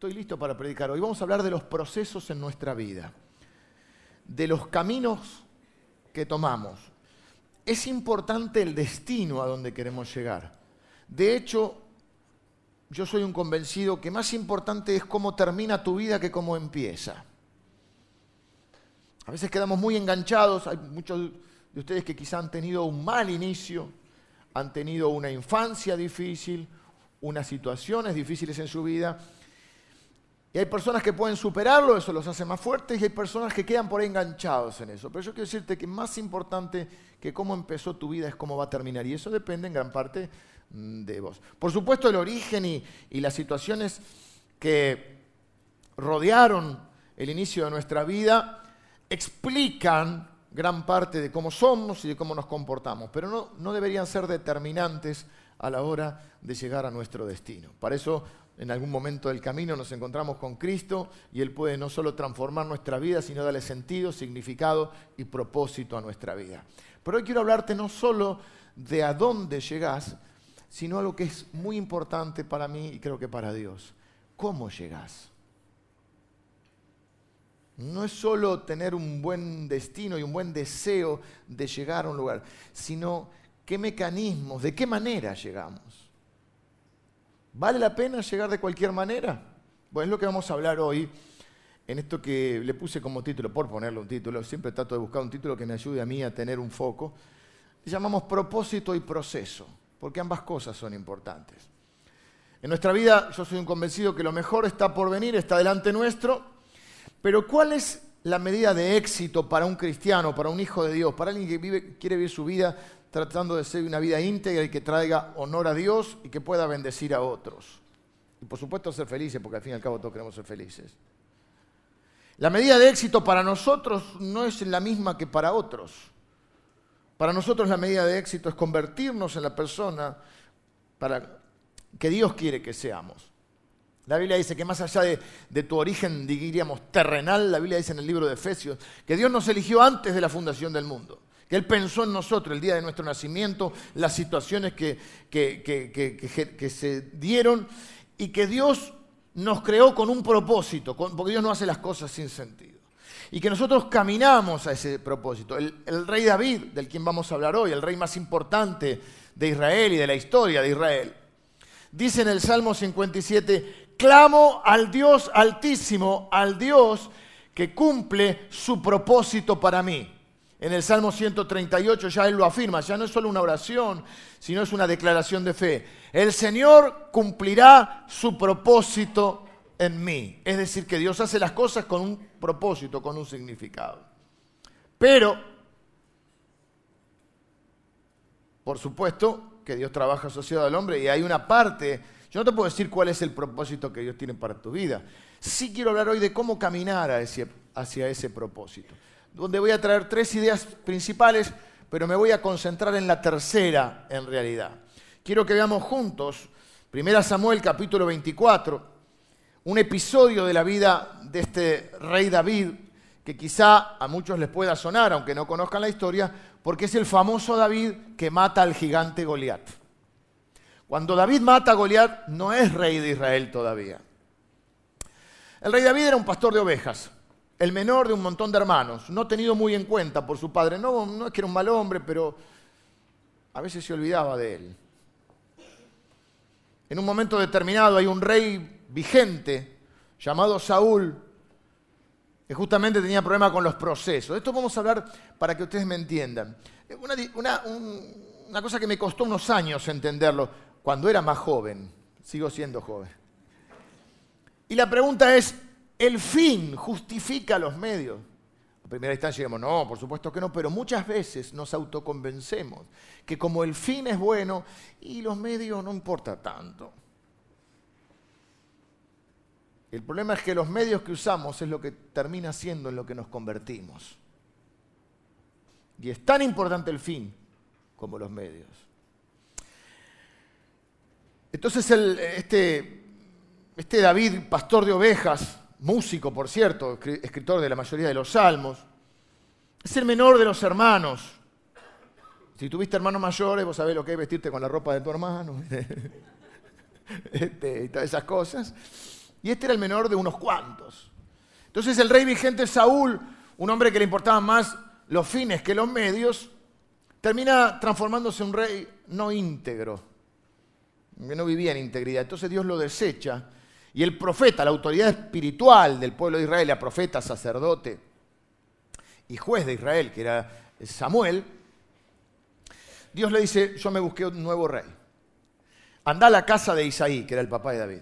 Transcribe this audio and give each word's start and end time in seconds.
estoy 0.00 0.14
listo 0.14 0.38
para 0.38 0.56
predicar. 0.56 0.90
Hoy 0.90 0.98
vamos 0.98 1.20
a 1.20 1.24
hablar 1.24 1.42
de 1.42 1.50
los 1.50 1.62
procesos 1.62 2.30
en 2.30 2.40
nuestra 2.40 2.72
vida, 2.72 3.12
de 4.24 4.48
los 4.48 4.68
caminos 4.68 5.44
que 6.10 6.24
tomamos. 6.24 6.80
Es 7.66 7.86
importante 7.86 8.62
el 8.62 8.74
destino 8.74 9.42
a 9.42 9.46
donde 9.46 9.74
queremos 9.74 10.14
llegar. 10.14 10.58
De 11.06 11.36
hecho, 11.36 11.82
yo 12.88 13.04
soy 13.04 13.22
un 13.22 13.34
convencido 13.34 14.00
que 14.00 14.10
más 14.10 14.32
importante 14.32 14.96
es 14.96 15.04
cómo 15.04 15.34
termina 15.34 15.82
tu 15.82 15.96
vida 15.96 16.18
que 16.18 16.30
cómo 16.30 16.56
empieza. 16.56 17.22
A 19.26 19.30
veces 19.30 19.50
quedamos 19.50 19.78
muy 19.78 19.96
enganchados, 19.96 20.66
hay 20.66 20.78
muchos 20.78 21.30
de 21.74 21.78
ustedes 21.78 22.04
que 22.04 22.16
quizá 22.16 22.38
han 22.38 22.50
tenido 22.50 22.84
un 22.84 23.04
mal 23.04 23.28
inicio, 23.28 23.92
han 24.54 24.72
tenido 24.72 25.10
una 25.10 25.30
infancia 25.30 25.94
difícil, 25.94 26.66
unas 27.20 27.46
situaciones 27.46 28.14
difíciles 28.14 28.58
en 28.60 28.66
su 28.66 28.82
vida, 28.82 29.18
y 30.52 30.58
hay 30.58 30.66
personas 30.66 31.02
que 31.02 31.12
pueden 31.12 31.36
superarlo, 31.36 31.96
eso 31.96 32.12
los 32.12 32.26
hace 32.26 32.44
más 32.44 32.60
fuertes, 32.60 33.00
y 33.00 33.04
hay 33.04 33.10
personas 33.10 33.54
que 33.54 33.64
quedan 33.64 33.88
por 33.88 34.00
ahí 34.00 34.08
enganchados 34.08 34.80
en 34.80 34.90
eso. 34.90 35.08
Pero 35.08 35.22
yo 35.22 35.32
quiero 35.32 35.44
decirte 35.44 35.78
que 35.78 35.86
más 35.86 36.18
importante 36.18 36.88
que 37.20 37.32
cómo 37.32 37.54
empezó 37.54 37.94
tu 37.94 38.08
vida 38.08 38.26
es 38.26 38.34
cómo 38.34 38.56
va 38.56 38.64
a 38.64 38.70
terminar. 38.70 39.06
Y 39.06 39.14
eso 39.14 39.30
depende 39.30 39.68
en 39.68 39.74
gran 39.74 39.92
parte 39.92 40.28
mm, 40.70 41.04
de 41.04 41.20
vos. 41.20 41.40
Por 41.56 41.70
supuesto, 41.70 42.08
el 42.08 42.16
origen 42.16 42.64
y, 42.64 42.84
y 43.10 43.20
las 43.20 43.34
situaciones 43.34 44.00
que 44.58 45.20
rodearon 45.96 46.80
el 47.16 47.30
inicio 47.30 47.64
de 47.66 47.70
nuestra 47.70 48.02
vida 48.02 48.64
explican 49.08 50.28
gran 50.50 50.84
parte 50.84 51.20
de 51.20 51.30
cómo 51.30 51.52
somos 51.52 52.04
y 52.04 52.08
de 52.08 52.16
cómo 52.16 52.34
nos 52.34 52.46
comportamos, 52.46 53.10
pero 53.12 53.28
no, 53.28 53.50
no 53.58 53.72
deberían 53.72 54.06
ser 54.06 54.26
determinantes 54.26 55.26
a 55.58 55.70
la 55.70 55.82
hora 55.82 56.22
de 56.40 56.54
llegar 56.54 56.86
a 56.86 56.90
nuestro 56.90 57.26
destino. 57.26 57.70
Para 57.78 57.94
eso 57.94 58.24
en 58.60 58.70
algún 58.70 58.90
momento 58.90 59.30
del 59.30 59.40
camino 59.40 59.74
nos 59.74 59.90
encontramos 59.90 60.36
con 60.36 60.56
Cristo 60.56 61.08
y 61.32 61.40
Él 61.40 61.50
puede 61.50 61.78
no 61.78 61.88
solo 61.88 62.14
transformar 62.14 62.66
nuestra 62.66 62.98
vida, 62.98 63.22
sino 63.22 63.42
darle 63.42 63.62
sentido, 63.62 64.12
significado 64.12 64.92
y 65.16 65.24
propósito 65.24 65.96
a 65.96 66.02
nuestra 66.02 66.34
vida. 66.34 66.62
Pero 67.02 67.16
hoy 67.16 67.24
quiero 67.24 67.40
hablarte 67.40 67.74
no 67.74 67.88
solo 67.88 68.38
de 68.76 69.02
a 69.02 69.14
dónde 69.14 69.60
llegás, 69.60 70.14
sino 70.68 70.98
algo 70.98 71.16
que 71.16 71.24
es 71.24 71.46
muy 71.54 71.78
importante 71.78 72.44
para 72.44 72.68
mí 72.68 72.88
y 72.88 73.00
creo 73.00 73.18
que 73.18 73.28
para 73.28 73.50
Dios. 73.54 73.94
¿Cómo 74.36 74.68
llegás? 74.68 75.30
No 77.78 78.04
es 78.04 78.12
solo 78.12 78.60
tener 78.60 78.94
un 78.94 79.22
buen 79.22 79.68
destino 79.68 80.18
y 80.18 80.22
un 80.22 80.34
buen 80.34 80.52
deseo 80.52 81.22
de 81.48 81.66
llegar 81.66 82.04
a 82.04 82.10
un 82.10 82.18
lugar, 82.18 82.42
sino 82.74 83.30
qué 83.64 83.78
mecanismos, 83.78 84.62
de 84.62 84.74
qué 84.74 84.86
manera 84.86 85.32
llegamos. 85.32 86.09
¿Vale 87.52 87.78
la 87.78 87.94
pena 87.94 88.20
llegar 88.20 88.48
de 88.48 88.60
cualquier 88.60 88.92
manera? 88.92 89.42
Bueno, 89.90 90.04
es 90.04 90.10
lo 90.10 90.18
que 90.18 90.26
vamos 90.26 90.48
a 90.50 90.54
hablar 90.54 90.78
hoy 90.78 91.08
en 91.86 91.98
esto 91.98 92.22
que 92.22 92.60
le 92.64 92.74
puse 92.74 93.00
como 93.00 93.24
título, 93.24 93.52
por 93.52 93.68
ponerle 93.68 93.98
un 93.98 94.06
título, 94.06 94.44
siempre 94.44 94.70
trato 94.70 94.94
de 94.94 95.00
buscar 95.00 95.22
un 95.22 95.30
título 95.30 95.56
que 95.56 95.66
me 95.66 95.74
ayude 95.74 96.00
a 96.00 96.06
mí 96.06 96.22
a 96.22 96.32
tener 96.32 96.60
un 96.60 96.70
foco. 96.70 97.14
Le 97.84 97.90
llamamos 97.90 98.22
propósito 98.24 98.94
y 98.94 99.00
proceso, 99.00 99.66
porque 99.98 100.20
ambas 100.20 100.42
cosas 100.42 100.76
son 100.76 100.94
importantes. 100.94 101.68
En 102.62 102.68
nuestra 102.68 102.92
vida 102.92 103.30
yo 103.32 103.44
soy 103.44 103.58
un 103.58 103.64
convencido 103.64 104.14
que 104.14 104.22
lo 104.22 104.30
mejor 104.30 104.66
está 104.66 104.94
por 104.94 105.10
venir, 105.10 105.34
está 105.34 105.58
delante 105.58 105.92
nuestro, 105.92 106.44
pero 107.20 107.48
¿cuál 107.48 107.72
es 107.72 108.00
la 108.22 108.38
medida 108.38 108.72
de 108.72 108.96
éxito 108.96 109.48
para 109.48 109.66
un 109.66 109.74
cristiano, 109.74 110.32
para 110.32 110.48
un 110.48 110.60
hijo 110.60 110.84
de 110.84 110.92
Dios, 110.92 111.14
para 111.14 111.32
alguien 111.32 111.48
que 111.48 111.96
quiere 111.98 112.14
vivir 112.14 112.30
su 112.30 112.44
vida 112.44 112.76
tratando 113.10 113.56
de 113.56 113.64
ser 113.64 113.84
una 113.84 113.98
vida 113.98 114.20
íntegra 114.20 114.62
y 114.62 114.68
que 114.68 114.80
traiga 114.80 115.32
honor 115.36 115.66
a 115.66 115.74
Dios 115.74 116.16
y 116.22 116.28
que 116.28 116.40
pueda 116.40 116.66
bendecir 116.66 117.12
a 117.14 117.20
otros. 117.20 117.80
Y 118.40 118.44
por 118.44 118.58
supuesto 118.58 118.92
ser 118.92 119.06
felices, 119.06 119.40
porque 119.42 119.56
al 119.56 119.62
fin 119.62 119.72
y 119.72 119.74
al 119.74 119.80
cabo 119.80 119.98
todos 119.98 120.12
queremos 120.12 120.34
ser 120.34 120.44
felices. 120.44 120.96
La 122.38 122.48
medida 122.48 122.78
de 122.78 122.88
éxito 122.88 123.22
para 123.22 123.42
nosotros 123.42 124.16
no 124.20 124.44
es 124.44 124.62
la 124.62 124.80
misma 124.80 125.18
que 125.18 125.26
para 125.26 125.52
otros. 125.52 125.92
Para 127.18 127.32
nosotros 127.32 127.68
la 127.68 127.76
medida 127.76 128.06
de 128.06 128.18
éxito 128.18 128.48
es 128.48 128.54
convertirnos 128.54 129.36
en 129.36 129.42
la 129.42 129.54
persona 129.54 130.16
para 130.98 131.38
que 131.98 132.08
Dios 132.08 132.32
quiere 132.34 132.62
que 132.62 132.72
seamos. 132.72 133.30
La 134.06 134.16
Biblia 134.16 134.36
dice 134.36 134.56
que 134.56 134.64
más 134.64 134.80
allá 134.80 135.02
de, 135.02 135.18
de, 135.50 135.62
tu 135.64 135.76
origen, 135.76 136.26
diríamos, 136.26 136.90
terrenal, 136.90 137.52
la 137.52 137.58
Biblia 137.58 137.76
dice 137.76 137.92
en 137.92 137.98
el 137.98 138.06
libro 138.06 138.26
de 138.26 138.34
Efesios, 138.34 138.78
que 139.06 139.16
Dios 139.16 139.30
nos 139.30 139.46
eligió 139.48 139.82
antes 139.82 140.14
de 140.14 140.20
la 140.20 140.28
fundación 140.28 140.72
del 140.72 140.84
mundo 140.84 141.20
que 141.50 141.56
Él 141.56 141.66
pensó 141.66 142.04
en 142.04 142.12
nosotros 142.12 142.54
el 142.54 142.60
día 142.60 142.76
de 142.76 142.82
nuestro 142.82 143.04
nacimiento, 143.04 143.72
las 143.96 144.14
situaciones 144.14 144.72
que, 144.72 144.96
que, 145.28 146.70
se 146.72 147.00
dieron 147.14 147.66
y 148.16 148.28
que 148.28 148.46
Dios 148.46 148.92
nos 149.34 149.60
creó 149.62 149.92
con 149.92 150.08
un 150.10 150.22
propósito, 150.22 150.96
porque 150.96 151.32
Dios 151.32 151.42
no 151.42 151.50
hace 151.50 151.66
las 151.66 151.78
cosas 151.78 152.12
sin 152.12 152.28
sentido. 152.28 152.78
Y 153.32 153.40
que 153.40 153.50
nosotros 153.50 153.86
caminamos 153.86 154.68
a 154.68 154.72
ese 154.72 155.00
propósito. 155.00 155.58
El, 155.58 155.74
el 155.86 156.06
rey 156.06 156.24
David, 156.24 156.66
del 156.66 156.86
quien 156.86 157.04
vamos 157.04 157.32
a 157.32 157.34
hablar 157.34 157.56
hoy, 157.56 157.72
el 157.72 157.82
rey 157.82 157.96
más 157.96 158.16
importante 158.16 159.00
de 159.34 159.48
Israel 159.48 159.92
y 159.92 159.96
de 159.96 160.06
la 160.06 160.14
historia 160.14 160.62
de 160.62 160.70
Israel, 160.70 161.14
dice 161.90 162.22
en 162.22 162.28
el 162.28 162.40
Salmo 162.40 162.74
57, 162.74 163.94
clamo 163.98 164.62
al 164.64 164.92
Dios 164.92 165.28
altísimo, 165.34 166.28
al 166.30 166.56
Dios 166.56 167.10
que 167.52 167.74
cumple 167.74 168.46
su 168.50 168.80
propósito 168.80 169.58
para 169.58 169.82
mí. 169.82 170.19
En 170.60 170.74
el 170.74 170.82
Salmo 170.82 171.10
138 171.10 172.08
ya 172.08 172.28
él 172.28 172.36
lo 172.36 172.44
afirma, 172.44 172.80
ya 172.80 172.98
no 172.98 173.04
es 173.04 173.10
solo 173.10 173.30
una 173.30 173.40
oración, 173.40 174.04
sino 174.38 174.60
es 174.60 174.72
una 174.74 174.86
declaración 174.86 175.42
de 175.42 175.54
fe. 175.54 175.86
El 176.12 176.34
Señor 176.34 177.08
cumplirá 177.10 178.04
su 178.06 178.36
propósito 178.36 179.46
en 179.78 180.04
mí. 180.04 180.42
Es 180.44 180.58
decir, 180.58 180.86
que 180.86 180.98
Dios 180.98 181.18
hace 181.20 181.38
las 181.38 181.52
cosas 181.52 181.86
con 181.86 182.02
un 182.02 182.28
propósito, 182.38 183.00
con 183.00 183.16
un 183.16 183.24
significado. 183.24 184.04
Pero, 184.98 185.42
por 188.62 188.78
supuesto, 188.78 189.62
que 189.64 189.76
Dios 189.76 189.90
trabaja 189.90 190.26
asociado 190.26 190.66
al 190.66 190.74
hombre 190.74 190.98
y 190.98 191.08
hay 191.08 191.22
una 191.22 191.48
parte, 191.48 192.02
yo 192.30 192.40
no 192.40 192.44
te 192.44 192.52
puedo 192.52 192.68
decir 192.68 192.90
cuál 192.90 193.08
es 193.08 193.22
el 193.22 193.32
propósito 193.32 193.90
que 193.90 194.02
Dios 194.02 194.18
tiene 194.18 194.34
para 194.34 194.60
tu 194.60 194.70
vida. 194.70 195.02
Sí 195.38 195.72
quiero 195.72 195.88
hablar 195.88 196.10
hoy 196.10 196.18
de 196.18 196.34
cómo 196.34 196.58
caminar 196.58 197.10
hacia 197.10 198.08
ese 198.08 198.28
propósito 198.28 198.94
donde 199.32 199.58
voy 199.58 199.70
a 199.70 199.80
traer 199.80 200.08
tres 200.08 200.34
ideas 200.34 200.64
principales, 200.84 201.52
pero 201.88 202.06
me 202.06 202.14
voy 202.14 202.30
a 202.30 202.42
concentrar 202.42 202.94
en 202.94 203.06
la 203.06 203.20
tercera 203.20 204.06
en 204.08 204.26
realidad. 204.26 204.72
Quiero 205.22 205.44
que 205.46 205.54
veamos 205.54 205.82
juntos 205.82 206.48
1 206.92 207.22
Samuel 207.22 207.62
capítulo 207.62 208.06
24, 208.06 208.82
un 209.64 209.78
episodio 209.78 210.44
de 210.44 210.52
la 210.52 210.64
vida 210.64 211.20
de 211.22 211.40
este 211.40 211.92
rey 212.00 212.28
David, 212.28 212.70
que 213.24 213.36
quizá 213.36 213.96
a 213.96 214.08
muchos 214.08 214.38
les 214.38 214.48
pueda 214.48 214.74
sonar, 214.74 215.12
aunque 215.12 215.34
no 215.34 215.46
conozcan 215.46 215.82
la 215.82 215.88
historia, 215.88 216.32
porque 216.62 216.86
es 216.86 216.94
el 216.96 217.06
famoso 217.06 217.56
David 217.56 218.16
que 218.16 218.30
mata 218.30 218.62
al 218.62 218.74
gigante 218.74 219.24
Goliat. 219.24 219.60
Cuando 220.88 221.14
David 221.14 221.40
mata 221.40 221.70
a 221.70 221.74
Goliat, 221.74 222.26
no 222.28 222.52
es 222.52 222.74
rey 222.74 222.98
de 222.98 223.10
Israel 223.10 223.52
todavía. 223.52 224.00
El 225.60 225.72
rey 225.72 225.82
David 225.82 226.06
era 226.06 226.16
un 226.16 226.24
pastor 226.24 226.52
de 226.52 226.60
ovejas 226.60 227.10
el 227.60 227.72
menor 227.72 228.08
de 228.08 228.14
un 228.14 228.22
montón 228.22 228.50
de 228.50 228.56
hermanos, 228.56 229.10
no 229.10 229.28
tenido 229.28 229.54
muy 229.54 229.74
en 229.74 229.84
cuenta 229.84 230.26
por 230.26 230.38
su 230.38 230.50
padre. 230.50 230.78
No, 230.78 231.04
no 231.04 231.26
es 231.26 231.32
que 231.32 231.42
era 231.42 231.46
un 231.46 231.52
mal 231.52 231.68
hombre, 231.68 232.00
pero 232.00 232.34
a 233.52 233.60
veces 233.60 233.84
se 233.84 233.92
olvidaba 233.92 234.34
de 234.38 234.54
él. 234.54 234.76
En 236.88 236.98
un 236.98 237.04
momento 237.04 237.38
determinado 237.38 237.98
hay 237.98 238.06
un 238.06 238.18
rey 238.18 238.80
vigente 238.88 239.76
llamado 240.18 240.58
Saúl, 240.58 241.14
que 242.48 242.54
justamente 242.54 243.02
tenía 243.02 243.20
problemas 243.20 243.52
con 243.52 243.62
los 243.62 243.74
procesos. 243.74 244.38
esto 244.38 244.54
vamos 244.54 244.74
a 244.74 244.80
hablar 244.80 245.12
para 245.38 245.54
que 245.54 245.64
ustedes 245.64 245.84
me 245.84 245.96
entiendan. 245.96 246.56
Una, 247.34 247.62
una 248.48 248.62
cosa 248.62 248.80
que 248.80 248.86
me 248.86 248.98
costó 248.98 249.24
unos 249.24 249.50
años 249.50 249.86
entenderlo, 249.86 250.48
cuando 250.82 251.10
era 251.10 251.20
más 251.20 251.36
joven, 251.36 251.92
sigo 252.24 252.48
siendo 252.48 252.80
joven. 252.80 253.10
Y 254.66 254.74
la 254.74 254.88
pregunta 254.88 255.36
es, 255.36 255.54
el 256.00 256.18
fin 256.18 256.74
justifica 256.74 257.58
los 257.58 257.76
medios. 257.76 258.18
A 258.82 258.88
primera 258.88 259.12
instancia 259.12 259.42
digamos, 259.42 259.60
no, 259.60 259.86
por 259.86 259.98
supuesto 259.98 260.32
que 260.32 260.40
no, 260.40 260.50
pero 260.50 260.70
muchas 260.70 261.06
veces 261.06 261.52
nos 261.52 261.74
autoconvencemos 261.74 262.86
que 263.26 263.38
como 263.38 263.62
el 263.62 263.74
fin 263.74 264.06
es 264.06 264.18
bueno 264.18 264.64
y 265.02 265.20
los 265.20 265.36
medios 265.36 265.84
no 265.84 265.92
importa 265.92 266.40
tanto. 266.40 266.90
El 269.92 270.02
problema 270.02 270.34
es 270.34 270.42
que 270.42 270.54
los 270.54 270.70
medios 270.70 271.02
que 271.02 271.12
usamos 271.12 271.60
es 271.60 271.68
lo 271.68 271.80
que 271.80 271.90
termina 271.90 272.52
siendo 272.54 272.88
en 272.88 272.96
lo 272.96 273.04
que 273.04 273.14
nos 273.14 273.26
convertimos. 273.26 274.16
Y 276.00 276.08
es 276.08 276.24
tan 276.24 276.40
importante 276.40 276.90
el 276.90 276.98
fin 276.98 277.34
como 277.94 278.18
los 278.18 278.30
medios. 278.30 278.68
Entonces 281.52 281.90
este, 281.90 283.04
este 283.76 284.00
David, 284.00 284.48
pastor 284.48 284.86
de 284.86 284.92
ovejas, 284.92 285.59
músico, 285.80 286.32
por 286.32 286.48
cierto, 286.48 286.98
escritor 287.22 287.60
de 287.60 287.68
la 287.68 287.76
mayoría 287.76 288.08
de 288.08 288.14
los 288.14 288.30
salmos. 288.30 288.78
Es 289.82 289.96
el 289.96 290.04
menor 290.04 290.38
de 290.38 290.44
los 290.44 290.62
hermanos. 290.62 291.40
Si 292.56 292.68
tuviste 292.68 292.96
hermanos 292.96 293.22
mayores, 293.22 293.64
vos 293.64 293.76
sabés 293.76 293.94
lo 293.94 294.04
que 294.04 294.12
es 294.12 294.18
vestirte 294.18 294.50
con 294.50 294.60
la 294.60 294.68
ropa 294.68 294.92
de 294.92 295.00
tu 295.00 295.10
hermano 295.10 295.62
este, 297.32 297.84
y 297.84 297.88
todas 297.88 298.04
esas 298.04 298.24
cosas. 298.24 298.74
Y 299.42 299.50
este 299.50 299.66
era 299.66 299.72
el 299.72 299.80
menor 299.80 300.08
de 300.10 300.16
unos 300.16 300.36
cuantos. 300.36 301.10
Entonces 301.66 301.98
el 301.98 302.10
rey 302.10 302.26
vigente 302.26 302.66
Saúl, 302.66 303.18
un 303.56 303.70
hombre 303.70 303.90
que 303.90 303.98
le 303.98 304.04
importaban 304.04 304.44
más 304.44 304.76
los 305.08 305.26
fines 305.26 305.62
que 305.62 305.74
los 305.74 305.88
medios, 305.88 306.50
termina 307.22 307.80
transformándose 307.80 308.42
en 308.42 308.48
un 308.50 308.54
rey 308.54 308.88
no 309.08 309.32
íntegro, 309.32 310.02
que 311.26 311.34
no 311.34 311.46
vivía 311.46 311.72
en 311.72 311.78
integridad. 311.78 312.22
Entonces 312.22 312.50
Dios 312.50 312.66
lo 312.66 312.76
desecha 312.76 313.48
y 313.94 314.02
el 314.02 314.16
profeta, 314.16 314.64
la 314.64 314.70
autoridad 314.70 315.08
espiritual 315.08 315.98
del 315.98 316.12
pueblo 316.12 316.38
de 316.38 316.44
Israel, 316.44 316.70
el 316.70 316.78
profeta, 316.78 317.20
sacerdote 317.20 317.98
y 319.28 319.36
juez 319.36 319.66
de 319.66 319.74
Israel, 319.74 320.12
que 320.12 320.20
era 320.20 320.50
Samuel, 320.84 321.44
Dios 323.12 323.32
le 323.32 323.40
dice, 323.40 323.76
yo 323.76 323.90
me 323.90 324.00
busqué 324.00 324.26
un 324.26 324.42
nuevo 324.42 324.68
rey. 324.68 324.84
Anda 326.04 326.28
a 326.28 326.30
la 326.30 326.44
casa 326.44 326.74
de 326.74 326.84
Isaí, 326.84 327.26
que 327.26 327.34
era 327.34 327.40
el 327.40 327.48
papá 327.48 327.72
de 327.72 327.78
David. 327.78 328.00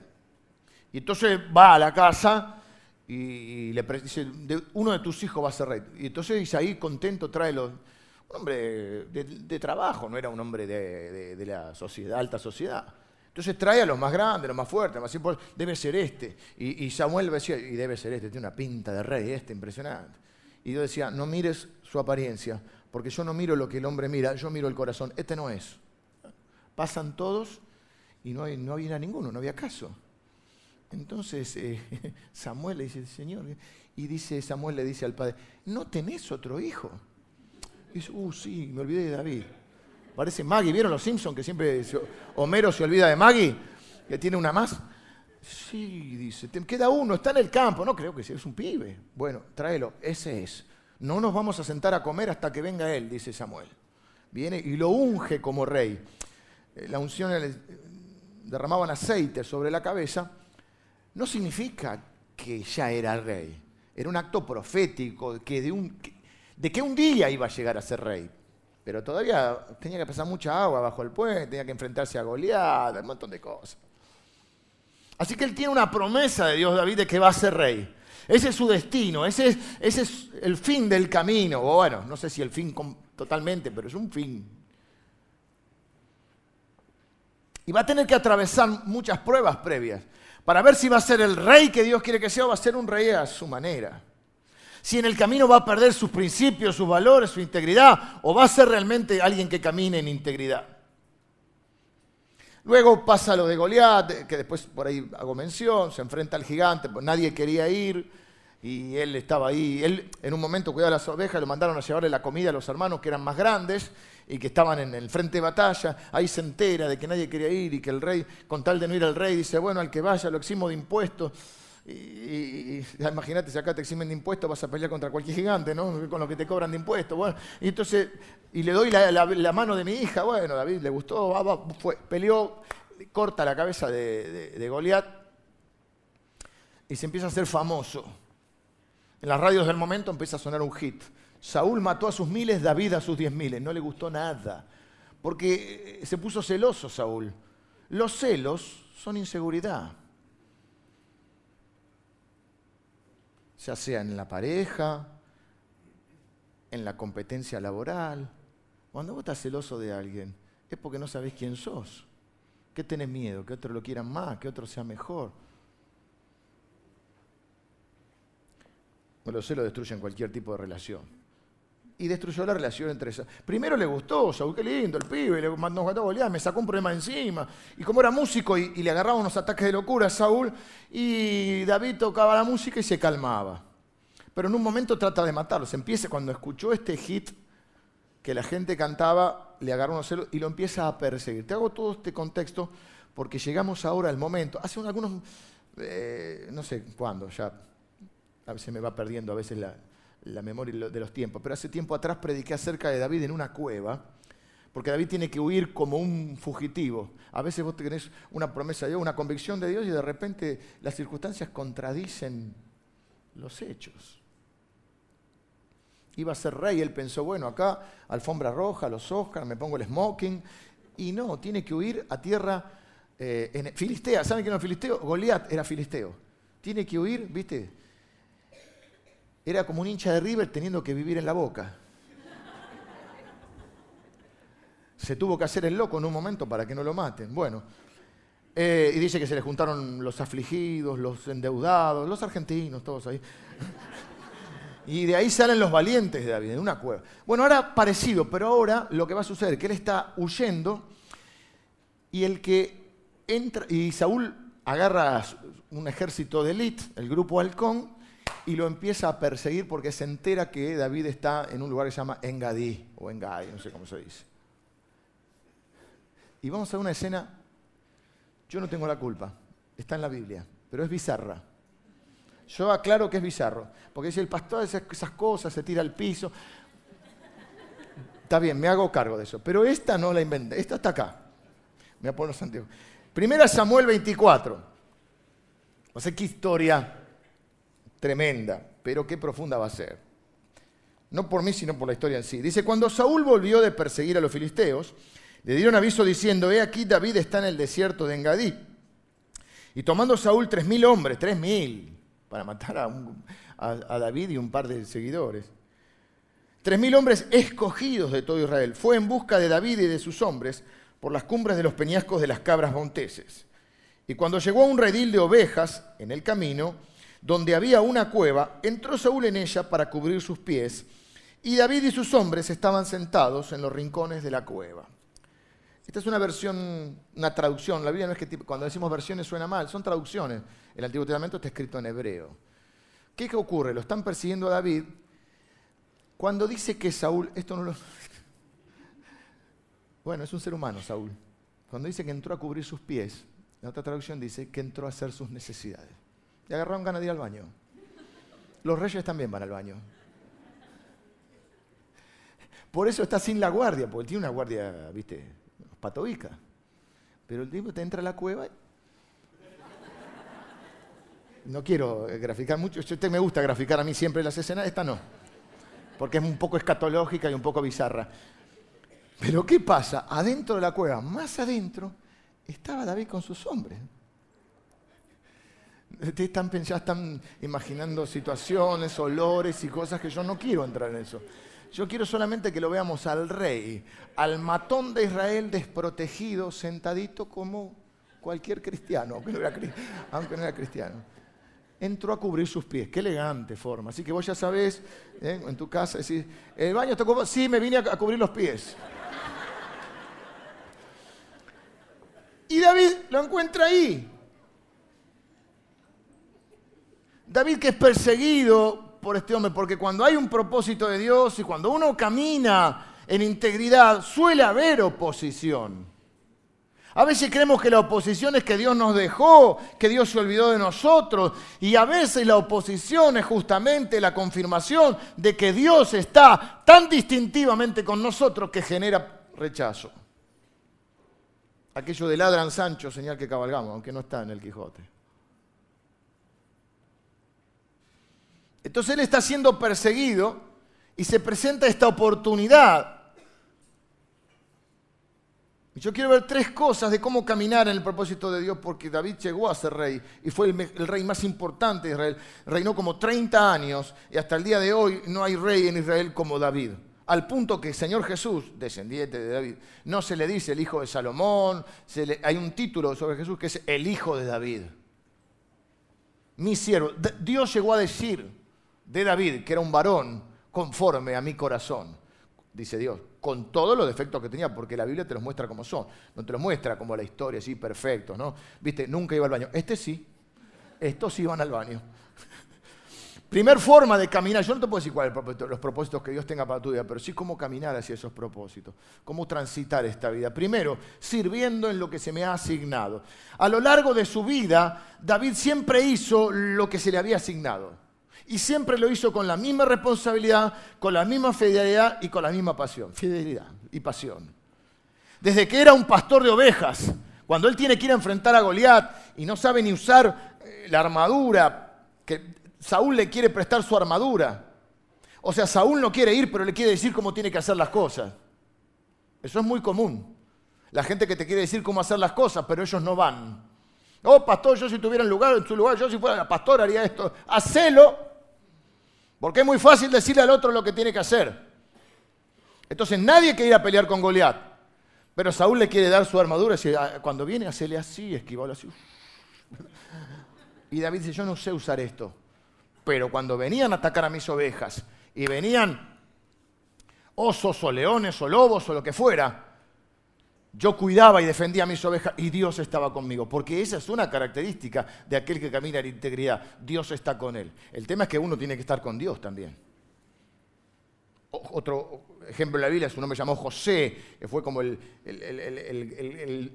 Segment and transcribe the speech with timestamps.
[0.92, 2.62] Y entonces va a la casa
[3.06, 4.26] y, le dice,
[4.74, 5.82] uno de tus hijos va a ser rey.
[5.98, 11.46] Y entonces Isaí, contento, trae los, un hombre de, trabajo, no era un hombre de,
[11.46, 11.72] la
[12.18, 12.86] alta sociedad.
[13.38, 16.36] Entonces trae a los más grandes, los más fuertes, más importantes, debe ser este.
[16.56, 20.18] Y, Samuel decía, y debe ser este, tiene una pinta de rey, este, impresionante.
[20.64, 24.08] Y Dios decía, no mires su apariencia, porque yo no miro lo que el hombre
[24.08, 25.12] mira, yo miro el corazón.
[25.16, 25.76] Este no es.
[26.74, 27.60] Pasan todos
[28.24, 29.94] y no, no había ninguno, no había caso.
[30.90, 31.80] Entonces eh,
[32.32, 33.44] Samuel le dice, Señor,
[33.94, 35.36] y dice Samuel le dice al padre,
[35.66, 36.90] ¿no tenés otro hijo?
[37.94, 39.44] Dice, uh, sí, me olvidé de David.
[40.18, 41.80] Parece Maggie, ¿vieron los Simpsons que siempre
[42.34, 43.54] Homero se olvida de Maggie?
[44.08, 44.76] Que tiene una más.
[45.40, 47.84] Sí, dice, te queda uno, está en el campo.
[47.84, 48.98] No creo que sea, es un pibe.
[49.14, 50.66] Bueno, tráelo, ese es.
[50.98, 53.68] No nos vamos a sentar a comer hasta que venga él, dice Samuel.
[54.32, 55.96] Viene y lo unge como rey.
[56.74, 57.30] Eh, la unción
[58.42, 60.32] derramaban aceite sobre la cabeza
[61.14, 62.02] no significa
[62.34, 63.56] que ya era rey.
[63.94, 65.96] Era un acto profético que, de, un,
[66.56, 68.28] de que un día iba a llegar a ser rey.
[68.88, 72.96] Pero todavía tenía que pasar mucha agua bajo el puente, tenía que enfrentarse a Goliat,
[72.96, 73.76] un montón de cosas.
[75.18, 77.94] Así que él tiene una promesa de Dios David de que va a ser rey.
[78.26, 81.60] Ese es su destino, ese es, ese es el fin del camino.
[81.60, 82.74] O bueno, no sé si el fin
[83.14, 84.48] totalmente, pero es un fin.
[87.66, 90.02] Y va a tener que atravesar muchas pruebas previas
[90.46, 92.54] para ver si va a ser el rey que Dios quiere que sea o va
[92.54, 94.02] a ser un rey a su manera.
[94.88, 98.44] Si en el camino va a perder sus principios, sus valores, su integridad, o va
[98.44, 100.66] a ser realmente alguien que camine en integridad.
[102.64, 106.88] Luego pasa lo de Goliat, que después por ahí hago mención, se enfrenta al gigante,
[106.88, 108.10] pues nadie quería ir
[108.62, 109.84] y él estaba ahí.
[109.84, 112.66] Él en un momento cuidaba las ovejas, lo mandaron a llevarle la comida a los
[112.66, 113.90] hermanos que eran más grandes
[114.26, 117.50] y que estaban en el frente de batalla, ahí se entera de que nadie quería
[117.50, 119.90] ir y que el rey, con tal de no ir al rey, dice, bueno, al
[119.90, 121.32] que vaya lo eximo de impuestos.
[121.88, 126.08] Y, imagínate, si acá te eximen de impuestos, vas a pelear contra cualquier gigante, ¿no?
[126.10, 127.16] Con lo que te cobran de impuestos.
[127.16, 128.10] Bueno, y entonces,
[128.52, 131.34] y le doy la, mano de mi hija, bueno, David le gustó,
[131.78, 132.60] fue, peleó,
[133.10, 135.06] corta la cabeza de, de Goliat
[136.88, 138.04] y se empieza a hacer famoso.
[139.22, 141.02] En las radios del momento empieza a sonar un hit.
[141.40, 143.62] Saúl mató a sus miles, David a sus diez miles.
[143.62, 144.66] No le gustó nada,
[145.22, 147.32] porque se puso celoso Saúl.
[147.88, 149.92] Los celos son inseguridad.
[153.58, 155.08] Ya sea en la pareja,
[156.70, 158.30] en la competencia laboral.
[158.92, 160.34] Cuando vos estás celoso de alguien,
[160.70, 162.06] es porque no sabés quién sos.
[162.72, 163.44] ¿Qué tenés miedo?
[163.44, 165.32] Que otro lo quieran más, que otro sea mejor.
[169.24, 171.17] Bueno, los celos destruyen cualquier tipo de relación
[172.00, 173.26] y destruyó la relación entre esas.
[173.44, 176.66] Primero le gustó, Saúl, qué lindo, el pibe, le mandó a golear, me sacó un
[176.66, 177.46] problema encima.
[177.76, 180.52] Y como era músico y, le agarraba unos ataques de locura a Saúl,
[180.90, 183.64] y David tocaba la música y se calmaba.
[184.32, 185.66] Pero en un momento trata de matarlo.
[185.66, 187.30] Se empieza, cuando escuchó este hit
[188.22, 191.44] que la gente cantaba, le agarró unos celos y lo empieza a perseguir.
[191.48, 192.70] Te hago todo este contexto
[193.12, 194.60] porque llegamos ahora al momento.
[194.62, 195.20] Hace algunos,
[195.78, 197.52] eh, no sé cuándo, ya
[198.46, 199.74] veces me va perdiendo a veces la,
[200.28, 203.52] la memoria de los tiempos, pero hace tiempo atrás prediqué acerca de David en una
[203.52, 204.04] cueva,
[204.72, 207.10] porque David tiene que huir como un fugitivo.
[207.32, 210.60] A veces vos tenés una promesa de Dios, una convicción de Dios y de repente
[210.82, 212.54] las circunstancias contradicen
[213.34, 214.22] los hechos.
[216.16, 219.84] Iba a ser rey, él pensó, bueno, acá alfombra roja, los Oscars, me pongo el
[219.84, 220.42] smoking,
[220.96, 222.72] y no, tiene que huir a tierra
[223.18, 224.24] eh, en Filistea.
[224.24, 224.98] ¿Saben quién era filisteo?
[224.98, 226.14] Goliat era filisteo.
[226.60, 227.70] Tiene que huir, ¿viste?
[229.48, 231.74] Era como un hincha de River teniendo que vivir en la boca.
[234.94, 237.34] Se tuvo que hacer el loco en un momento para que no lo maten.
[237.34, 237.62] Bueno,
[238.54, 243.18] eh, y dice que se le juntaron los afligidos, los endeudados, los argentinos, todos ahí.
[244.86, 247.02] y de ahí salen los valientes de David, en una cueva.
[247.24, 250.82] Bueno, ahora parecido, pero ahora lo que va a suceder es que él está huyendo
[252.12, 254.34] y el que entra, y Saúl
[254.66, 255.24] agarra
[255.70, 257.96] un ejército de élite, el grupo halcón,
[258.46, 261.90] y lo empieza a perseguir porque se entera que David está en un lugar que
[261.90, 264.24] se llama Engadí, o Engadí, no sé cómo se dice.
[266.40, 267.28] Y vamos a una escena,
[268.48, 269.32] yo no tengo la culpa,
[269.76, 270.46] está en la Biblia.
[270.70, 271.42] pero es bizarra.
[272.48, 275.94] Yo aclaro que es bizarro, porque si el pastor hace esas cosas, se tira al
[275.94, 276.32] piso.
[278.22, 281.16] Está bien, me hago cargo de eso, pero esta no la inventé, esta está acá.
[282.00, 282.62] Me voy a.
[283.12, 284.62] Primera Samuel 24.
[285.94, 286.97] No sé qué historia
[288.00, 289.98] tremenda, pero qué profunda va a ser.
[291.10, 292.40] No por mí, sino por la historia en sí.
[292.42, 294.94] Dice, cuando Saúl volvió de perseguir a los filisteos,
[295.44, 298.54] le dieron aviso diciendo, he aquí David está en el desierto de Engadí.
[299.74, 301.96] Y tomando Saúl tres mil hombres, tres mil,
[302.28, 302.90] para matar a,
[303.56, 305.44] a, David y un par de seguidores.
[306.62, 308.74] Tres mil hombres escogidos de todo Israel.
[308.74, 310.64] Fue en busca de David y de sus hombres
[311.00, 313.46] por las cumbres de los peñascos de las cabras monteses.
[314.06, 316.74] Y cuando llegó a un redil de ovejas en el camino,
[317.20, 320.84] donde había una cueva, entró Saúl en ella para cubrir sus pies,
[321.42, 324.86] y David y sus hombres estaban sentados en los rincones de la cueva.
[325.86, 327.82] Esta es una versión, una traducción.
[327.82, 330.42] La Biblia no es que cuando decimos versiones suena mal, son traducciones.
[330.74, 332.36] El Antiguo Testamento está escrito en hebreo.
[333.16, 333.72] ¿Qué ocurre?
[333.72, 334.84] Lo están persiguiendo a David.
[336.18, 337.74] Cuando dice que Saúl, esto no lo...
[340.04, 341.10] Bueno, es un ser humano, Saúl.
[341.70, 343.24] Cuando dice que entró a cubrir sus pies,
[343.62, 345.88] la otra traducción dice que entró a hacer sus necesidades.
[346.48, 347.44] Y agarraron ganas de ir al baño.
[348.62, 349.76] Los reyes también van al baño.
[352.70, 355.24] Por eso está sin la guardia, porque tiene una guardia, viste,
[355.80, 356.30] patoica.
[357.26, 358.46] Pero el tipo te entra a la cueva.
[361.46, 362.80] No quiero graficar mucho.
[362.80, 364.98] Este me gusta graficar a mí siempre las escenas, esta no.
[365.98, 368.08] Porque es un poco escatológica y un poco bizarra.
[369.18, 370.06] Pero ¿qué pasa?
[370.08, 371.92] Adentro de la cueva, más adentro,
[372.46, 373.78] estaba David con sus hombres.
[375.94, 380.96] Ustedes están, ya están imaginando situaciones, olores y cosas que yo no quiero entrar en
[380.96, 381.20] eso.
[381.72, 383.84] Yo quiero solamente que lo veamos al rey,
[384.16, 387.74] al matón de Israel desprotegido, sentadito como
[388.20, 389.38] cualquier cristiano, aunque no
[390.42, 391.02] era, cristiano.
[391.80, 392.88] Entró a cubrir sus pies.
[392.88, 393.90] Qué elegante forma.
[393.90, 394.82] Así que vos ya sabés,
[395.20, 395.40] ¿eh?
[395.46, 396.24] en tu casa, decís,
[396.56, 397.26] ¿el baño está ocupado?
[397.26, 398.76] Sí, me vine a cubrir los pies.
[402.48, 404.17] Y David lo encuentra ahí.
[407.38, 411.44] David que es perseguido por este hombre, porque cuando hay un propósito de Dios y
[411.44, 415.86] cuando uno camina en integridad, suele haber oposición.
[416.94, 420.50] A veces creemos que la oposición es que Dios nos dejó, que Dios se olvidó
[420.50, 421.30] de nosotros,
[421.60, 427.84] y a veces la oposición es justamente la confirmación de que Dios está tan distintivamente
[427.84, 429.92] con nosotros que genera rechazo.
[431.74, 434.97] Aquello de ladran Sancho, señal que cabalgamos, aunque no está en el Quijote.
[438.68, 440.42] Entonces él está siendo perseguido
[440.94, 443.00] y se presenta esta oportunidad.
[445.74, 448.90] Y yo quiero ver tres cosas de cómo caminar en el propósito de Dios, porque
[448.90, 452.16] David llegó a ser rey y fue el, rey más importante de Israel.
[452.44, 456.12] Reinó como 30 años y hasta el día de hoy no hay rey en Israel
[456.12, 456.72] como David.
[457.06, 459.54] Al punto que el Señor Jesús, descendiente de David,
[459.86, 461.64] no se le dice el hijo de Salomón,
[462.22, 464.62] hay un título sobre Jesús que es el hijo de David.
[466.36, 466.90] Mi siervo.
[467.18, 468.37] Dios llegó a decir,
[468.88, 471.96] de David, que era un varón conforme a mi corazón,
[472.52, 475.62] dice Dios, con todos los defectos que tenía, porque la Biblia te los muestra como
[475.62, 478.34] son, no te los muestra como la historia, así, perfecto, ¿no?
[478.60, 479.48] Viste, nunca iba al baño.
[479.52, 480.06] Este sí,
[480.80, 481.82] estos sí iban al baño.
[483.28, 486.24] Primer forma de caminar, yo no te puedo decir cuáles son los propósitos que Dios
[486.24, 490.32] tenga para tu vida, pero sí cómo caminar hacia esos propósitos, cómo transitar esta vida.
[490.32, 493.02] Primero, sirviendo en lo que se me ha asignado.
[493.36, 497.87] A lo largo de su vida, David siempre hizo lo que se le había asignado.
[498.28, 502.30] Y siempre lo hizo con la misma responsabilidad, con la misma fidelidad y con la
[502.30, 502.94] misma pasión.
[502.94, 504.32] Fidelidad y pasión.
[505.20, 506.92] Desde que era un pastor de ovejas,
[507.26, 510.66] cuando él tiene que ir a enfrentar a Goliat y no sabe ni usar eh,
[510.70, 514.44] la armadura, que Saúl le quiere prestar su armadura.
[515.22, 517.70] O sea, Saúl no quiere ir, pero le quiere decir cómo tiene que hacer las
[517.70, 518.12] cosas.
[519.22, 520.16] Eso es muy común.
[520.70, 523.42] La gente que te quiere decir cómo hacer las cosas, pero ellos no van.
[524.04, 526.84] Oh, pastor, yo si tuviera en, lugar, en su lugar, yo si fuera pastor haría
[526.84, 527.12] esto.
[527.26, 528.07] Hacelo,
[529.20, 531.48] porque es muy fácil decirle al otro lo que tiene que hacer.
[532.68, 534.36] Entonces nadie quiere ir a pelear con Goliat.
[535.14, 538.68] Pero Saúl le quiere dar su armadura y ah, cuando viene, hacele así, esquivalo así.
[540.70, 542.12] Y David dice, yo no sé usar esto.
[542.84, 544.84] Pero cuando venían a atacar a mis ovejas
[545.14, 545.98] y venían
[547.14, 549.47] osos o leones o lobos o lo que fuera,
[550.52, 554.10] yo cuidaba y defendía a mis ovejas y Dios estaba conmigo, porque esa es una
[554.10, 556.42] característica de aquel que camina en integridad.
[556.60, 557.52] Dios está con él.
[557.72, 559.56] El tema es que uno tiene que estar con Dios también.
[561.30, 564.78] Otro ejemplo en la Biblia, su nombre llamó José, que fue como el,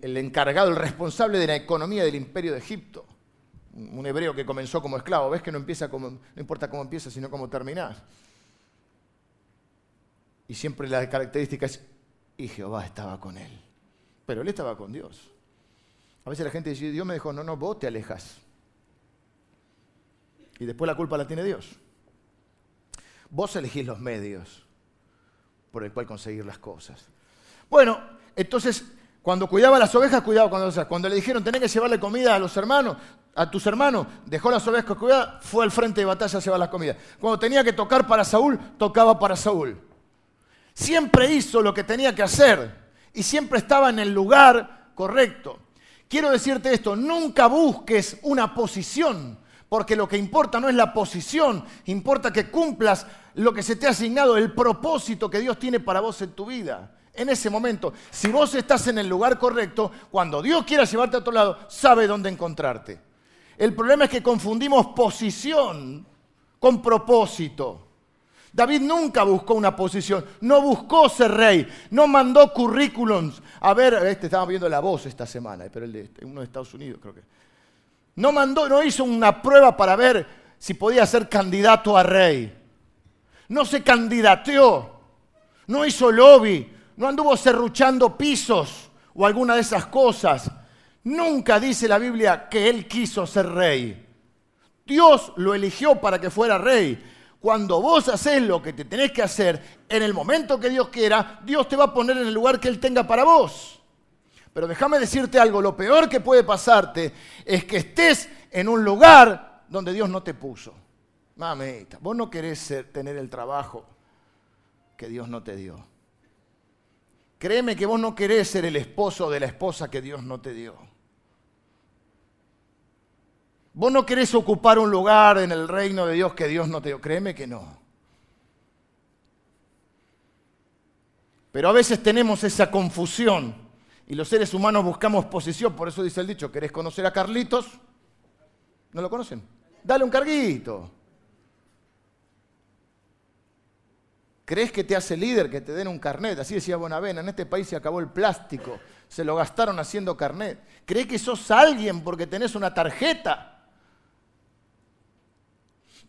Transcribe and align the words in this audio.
encargado, 0.03 0.69
el 0.69 0.75
responsable 0.75 1.37
de 1.37 1.47
la 1.47 1.55
economía 1.55 2.03
del 2.03 2.15
imperio 2.15 2.53
de 2.53 2.57
Egipto. 2.57 3.05
un 3.73 4.05
hebreo 4.07 4.33
que 4.33 4.45
comenzó 4.45 4.81
como 4.81 4.97
esclavo. 4.97 5.29
Ves 5.29 5.43
que 5.43 5.51
no, 5.51 5.59
empieza 5.59 5.87
no 5.87 6.19
importa 6.35 6.69
cómo 6.69 6.81
empieza, 6.81 7.11
sino 7.11 7.29
cómo 7.29 7.47
terminas. 7.47 8.01
Y 10.47 10.55
siempre 10.55 10.89
la 10.89 11.07
característica 11.07 11.67
es, 11.67 11.85
y 12.35 12.47
Jehová 12.47 12.85
estaba 12.85 13.19
con 13.19 13.37
él. 13.37 13.72
Pero 14.25 14.41
él 14.41 14.47
estaba 14.47 14.77
con 14.77 14.91
Dios. 14.91 15.29
A 16.25 16.29
veces 16.29 16.45
la 16.45 16.51
gente 16.51 16.69
dice, 16.69 16.91
Dios 16.91 17.05
me 17.05 17.15
dijo, 17.15 17.33
no, 17.33 17.43
no, 17.43 17.57
vos 17.57 17.79
te 17.79 17.87
alejas. 17.87 18.37
Y 20.59 20.65
después 20.65 20.87
la 20.87 20.95
culpa 20.95 21.17
la 21.17 21.27
tiene 21.27 21.43
Dios. 21.43 21.75
Vos 23.29 23.55
elegís 23.55 23.85
los 23.85 23.99
medios 23.99 24.63
por 25.71 25.83
el 25.83 25.91
cual 25.91 26.05
conseguir 26.05 26.45
las 26.45 26.59
cosas. 26.59 27.07
Bueno, 27.69 27.99
entonces, 28.35 28.85
cuando 29.21 29.47
cuidaba 29.47 29.79
las 29.79 29.93
ovejas, 29.95 30.21
cuidaba 30.21 30.49
cuando, 30.49 30.87
cuando 30.87 31.09
le 31.09 31.15
dijeron, 31.15 31.43
tenés 31.43 31.61
que 31.61 31.67
llevarle 31.67 31.99
comida 31.99 32.35
a 32.35 32.39
los 32.39 32.55
hermanos, 32.55 32.97
a 33.35 33.49
tus 33.49 33.65
hermanos, 33.65 34.05
dejó 34.25 34.51
las 34.51 34.65
ovejas 34.67 34.95
cuidadas, 34.95 35.43
fue 35.43 35.65
al 35.65 35.71
frente 35.71 36.01
de 36.01 36.05
batalla 36.05 36.37
a 36.37 36.41
llevar 36.41 36.59
las 36.59 36.69
comidas. 36.69 36.97
Cuando 37.19 37.39
tenía 37.39 37.63
que 37.63 37.73
tocar 37.73 38.05
para 38.05 38.23
Saúl, 38.23 38.59
tocaba 38.77 39.17
para 39.17 39.35
Saúl. 39.35 39.81
Siempre 40.73 41.33
hizo 41.33 41.61
lo 41.61 41.73
que 41.73 41.83
tenía 41.83 42.13
que 42.13 42.23
hacer 42.23 42.82
y 43.13 43.23
siempre 43.23 43.59
estaba 43.59 43.89
en 43.89 43.99
el 43.99 44.13
lugar 44.13 44.91
correcto. 44.95 45.59
Quiero 46.07 46.31
decirte 46.31 46.73
esto, 46.73 46.95
nunca 46.95 47.47
busques 47.47 48.19
una 48.23 48.53
posición, 48.53 49.37
porque 49.69 49.95
lo 49.95 50.07
que 50.07 50.17
importa 50.17 50.59
no 50.59 50.69
es 50.69 50.75
la 50.75 50.93
posición, 50.93 51.63
importa 51.85 52.31
que 52.31 52.49
cumplas 52.49 53.07
lo 53.35 53.53
que 53.53 53.63
se 53.63 53.75
te 53.75 53.87
ha 53.87 53.91
asignado, 53.91 54.37
el 54.37 54.53
propósito 54.53 55.29
que 55.29 55.39
Dios 55.39 55.57
tiene 55.57 55.79
para 55.79 55.99
vos 55.99 56.21
en 56.21 56.31
tu 56.31 56.45
vida. 56.45 56.91
En 57.15 57.29
ese 57.29 57.49
momento, 57.49 57.93
si 58.09 58.29
vos 58.29 58.53
estás 58.55 58.87
en 58.87 58.97
el 58.97 59.07
lugar 59.07 59.37
correcto, 59.37 59.91
cuando 60.09 60.41
Dios 60.41 60.65
quiera 60.65 60.83
llevarte 60.83 61.15
a 61.15 61.19
otro 61.19 61.33
lado, 61.33 61.59
sabe 61.69 62.07
dónde 62.07 62.29
encontrarte. 62.29 62.99
El 63.57 63.75
problema 63.75 64.05
es 64.05 64.09
que 64.09 64.23
confundimos 64.23 64.87
posición 64.87 66.05
con 66.59 66.81
propósito. 66.81 67.92
David 68.53 68.81
nunca 68.81 69.23
buscó 69.23 69.55
una 69.55 69.75
posición, 69.75 70.23
no 70.41 70.61
buscó 70.61 71.09
ser 71.09 71.31
rey, 71.31 71.67
no 71.89 72.05
mandó 72.07 72.53
currículums. 72.53 73.41
A 73.61 73.73
ver, 73.73 73.95
este 74.05 74.27
estaba 74.27 74.45
viendo 74.45 74.69
la 74.69 74.79
voz 74.79 75.07
esta 75.07 75.25
semana, 75.25 75.65
pero 75.73 75.85
el 75.85 75.91
de 75.91 76.11
uno 76.23 76.41
de 76.41 76.45
Estados 76.45 76.71
Unidos 76.75 76.99
creo 77.01 77.15
que. 77.15 77.23
No 78.15 78.31
mandó, 78.31 78.69
no 78.69 78.83
hizo 78.83 79.03
una 79.03 79.41
prueba 79.41 79.75
para 79.75 79.95
ver 79.95 80.27
si 80.59 80.75
podía 80.75 81.03
ser 81.07 81.27
candidato 81.27 81.97
a 81.97 82.03
rey. 82.03 82.55
No 83.47 83.65
se 83.65 83.81
candidateó, 83.81 84.99
no 85.65 85.83
hizo 85.83 86.11
lobby, 86.11 86.71
no 86.97 87.07
anduvo 87.07 87.35
serruchando 87.35 88.15
pisos 88.15 88.91
o 89.15 89.25
alguna 89.25 89.55
de 89.55 89.61
esas 89.61 89.87
cosas. 89.87 90.51
Nunca 91.05 91.59
dice 91.59 91.87
la 91.87 91.97
Biblia 91.97 92.47
que 92.47 92.69
él 92.69 92.87
quiso 92.87 93.25
ser 93.25 93.49
rey. 93.49 94.05
Dios 94.85 95.33
lo 95.37 95.55
eligió 95.55 95.99
para 95.99 96.21
que 96.21 96.29
fuera 96.29 96.59
rey. 96.59 97.01
Cuando 97.43 97.81
vos 97.81 98.07
haces 98.07 98.41
lo 98.41 98.61
que 98.61 98.71
te 98.71 98.85
tenés 98.85 99.11
que 99.11 99.21
hacer, 99.21 99.81
en 99.89 100.01
el 100.01 100.13
momento 100.13 100.57
que 100.57 100.69
Dios 100.69 100.87
quiera, 100.87 101.41
Dios 101.43 101.67
te 101.67 101.75
va 101.75 101.83
a 101.83 101.93
poner 101.93 102.15
en 102.15 102.27
el 102.27 102.33
lugar 102.33 102.57
que 102.57 102.69
Él 102.69 102.79
tenga 102.79 103.05
para 103.05 103.25
vos. 103.25 103.81
Pero 104.53 104.65
déjame 104.65 104.97
decirte 104.97 105.37
algo, 105.37 105.61
lo 105.61 105.75
peor 105.75 106.07
que 106.07 106.21
puede 106.21 106.45
pasarte 106.45 107.11
es 107.43 107.65
que 107.65 107.75
estés 107.75 108.29
en 108.49 108.69
un 108.69 108.85
lugar 108.85 109.65
donde 109.67 109.91
Dios 109.91 110.09
no 110.09 110.23
te 110.23 110.33
puso. 110.33 110.73
Mamita, 111.35 111.97
vos 111.99 112.15
no 112.15 112.29
querés 112.29 112.85
tener 112.93 113.17
el 113.17 113.29
trabajo 113.29 113.87
que 114.95 115.09
Dios 115.09 115.27
no 115.27 115.43
te 115.43 115.57
dio. 115.57 115.85
Créeme 117.39 117.75
que 117.75 117.85
vos 117.85 117.99
no 117.99 118.15
querés 118.15 118.47
ser 118.47 118.63
el 118.63 118.77
esposo 118.77 119.29
de 119.29 119.41
la 119.41 119.47
esposa 119.47 119.91
que 119.91 120.01
Dios 120.01 120.23
no 120.23 120.39
te 120.39 120.53
dio. 120.53 120.77
Vos 123.73 123.91
no 123.91 124.05
querés 124.05 124.35
ocupar 124.35 124.77
un 124.77 124.91
lugar 124.91 125.39
en 125.39 125.51
el 125.51 125.67
reino 125.67 126.05
de 126.05 126.13
Dios 126.13 126.33
que 126.33 126.47
Dios 126.47 126.67
no 126.67 126.81
te 126.81 126.89
dio. 126.89 127.01
Créeme 127.01 127.33
que 127.33 127.47
no. 127.47 127.81
Pero 131.51 131.69
a 131.69 131.71
veces 131.71 132.01
tenemos 132.01 132.43
esa 132.43 132.69
confusión 132.69 133.55
y 134.07 134.15
los 134.15 134.27
seres 134.27 134.53
humanos 134.53 134.83
buscamos 134.83 135.25
posición. 135.25 135.75
Por 135.75 135.87
eso 135.87 136.03
dice 136.03 136.21
el 136.21 136.27
dicho, 136.27 136.51
¿querés 136.51 136.71
conocer 136.71 137.05
a 137.05 137.13
Carlitos? 137.13 137.67
¿No 138.91 139.01
lo 139.01 139.09
conocen? 139.09 139.41
Dale 139.83 140.03
un 140.03 140.09
carguito. 140.09 140.89
¿Crees 144.45 144.71
que 144.71 144.83
te 144.83 144.95
hace 144.95 145.17
líder 145.17 145.49
que 145.49 145.61
te 145.61 145.71
den 145.73 145.87
un 145.87 145.99
carnet? 145.99 146.37
Así 146.37 146.55
decía 146.55 146.77
Bonavena, 146.77 147.21
en 147.21 147.29
este 147.29 147.45
país 147.45 147.67
se 147.67 147.75
acabó 147.75 147.99
el 147.99 148.09
plástico, 148.09 148.77
se 149.07 149.23
lo 149.23 149.35
gastaron 149.35 149.79
haciendo 149.79 150.17
carnet. 150.17 150.59
¿Crees 150.85 151.07
que 151.07 151.17
sos 151.17 151.49
alguien 151.49 152.03
porque 152.03 152.27
tenés 152.27 152.53
una 152.53 152.73
tarjeta? 152.73 153.52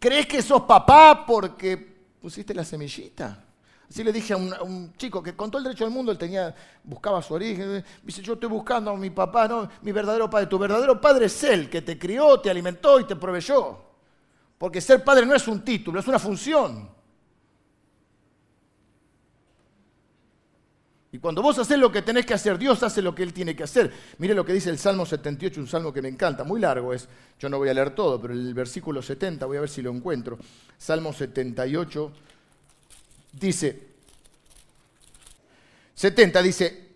¿Crees 0.05 0.27
que 0.27 0.43
sos 0.43 0.61
papá 0.64 1.25
porque 1.27 1.79
pusiste 2.21 2.53
la 2.53 2.62
semillita? 2.62 3.43
Así 3.88 4.05
le 4.05 4.12
dije 4.12 4.35
a 4.35 4.37
un, 4.37 4.93
chico 4.99 5.23
que 5.23 5.35
con 5.35 5.51
todo 5.51 5.61
el 5.61 5.64
derecho 5.64 5.85
del 5.85 5.95
mundo 5.95 6.12
él 6.12 6.19
tenía, 6.19 6.55
buscaba 6.83 7.23
su 7.23 7.33
origen. 7.33 7.83
Dice, 8.03 8.21
yo 8.21 8.35
estoy 8.35 8.51
buscando 8.51 8.90
a 8.90 8.97
mi 8.99 9.09
papá, 9.09 9.49
no, 9.49 9.67
mi 9.81 9.93
verdadero 9.93 10.29
padre. 10.29 10.47
Tu 10.47 10.59
verdadero 10.59 11.01
padre 11.01 11.25
es 11.25 11.45
él, 11.45 11.71
que 11.71 11.81
te 11.81 11.99
crió, 11.99 12.38
te 12.38 12.51
alimentó 12.51 13.01
y 13.01 13.05
te 13.05 13.17
proveyó. 13.17 13.79
Porque 14.59 14.83
ser 14.83 15.03
padre 15.03 15.25
no 15.25 15.35
es 15.35 15.49
un 15.49 15.64
título, 15.64 16.01
es 16.01 16.07
una 16.07 16.19
función. 16.19 16.87
Y 21.14 21.20
cuando 21.20 21.42
vos 21.42 21.57
haces 21.61 21.79
lo 21.79 21.92
que 21.92 22.03
tenés 22.03 22.27
que 22.27 22.35
hacer, 22.35 22.59
Dios 22.59 22.83
hace 22.83 23.00
lo 23.00 23.14
que 23.14 23.22
Él 23.22 23.33
tiene 23.33 23.55
que 23.55 23.62
hacer. 23.62 23.88
Mire 24.18 24.35
lo 24.35 24.44
que 24.44 24.53
dice 24.53 24.68
el 24.68 24.81
Salmo 24.81 25.07
78, 25.07 25.61
un 25.61 25.68
salmo 25.68 25.92
que 25.92 26.03
me 26.03 26.09
encanta, 26.09 26.42
muy 26.42 26.61
largo 26.61 26.92
es, 26.92 27.09
yo 27.38 27.48
no 27.48 27.57
voy 27.57 27.68
a 27.68 27.74
leer 27.74 27.94
todo, 27.94 28.20
pero 28.20 28.35
el 28.35 28.53
versículo 28.53 29.00
70, 29.00 29.46
voy 29.46 29.59
a 29.59 29.61
ver 29.61 29.68
si 29.68 29.81
lo 29.81 29.92
encuentro. 29.92 30.37
Salmo 30.77 31.12
78 31.12 32.12
dice, 33.31 33.81
70 35.94 36.42
dice, 36.42 36.88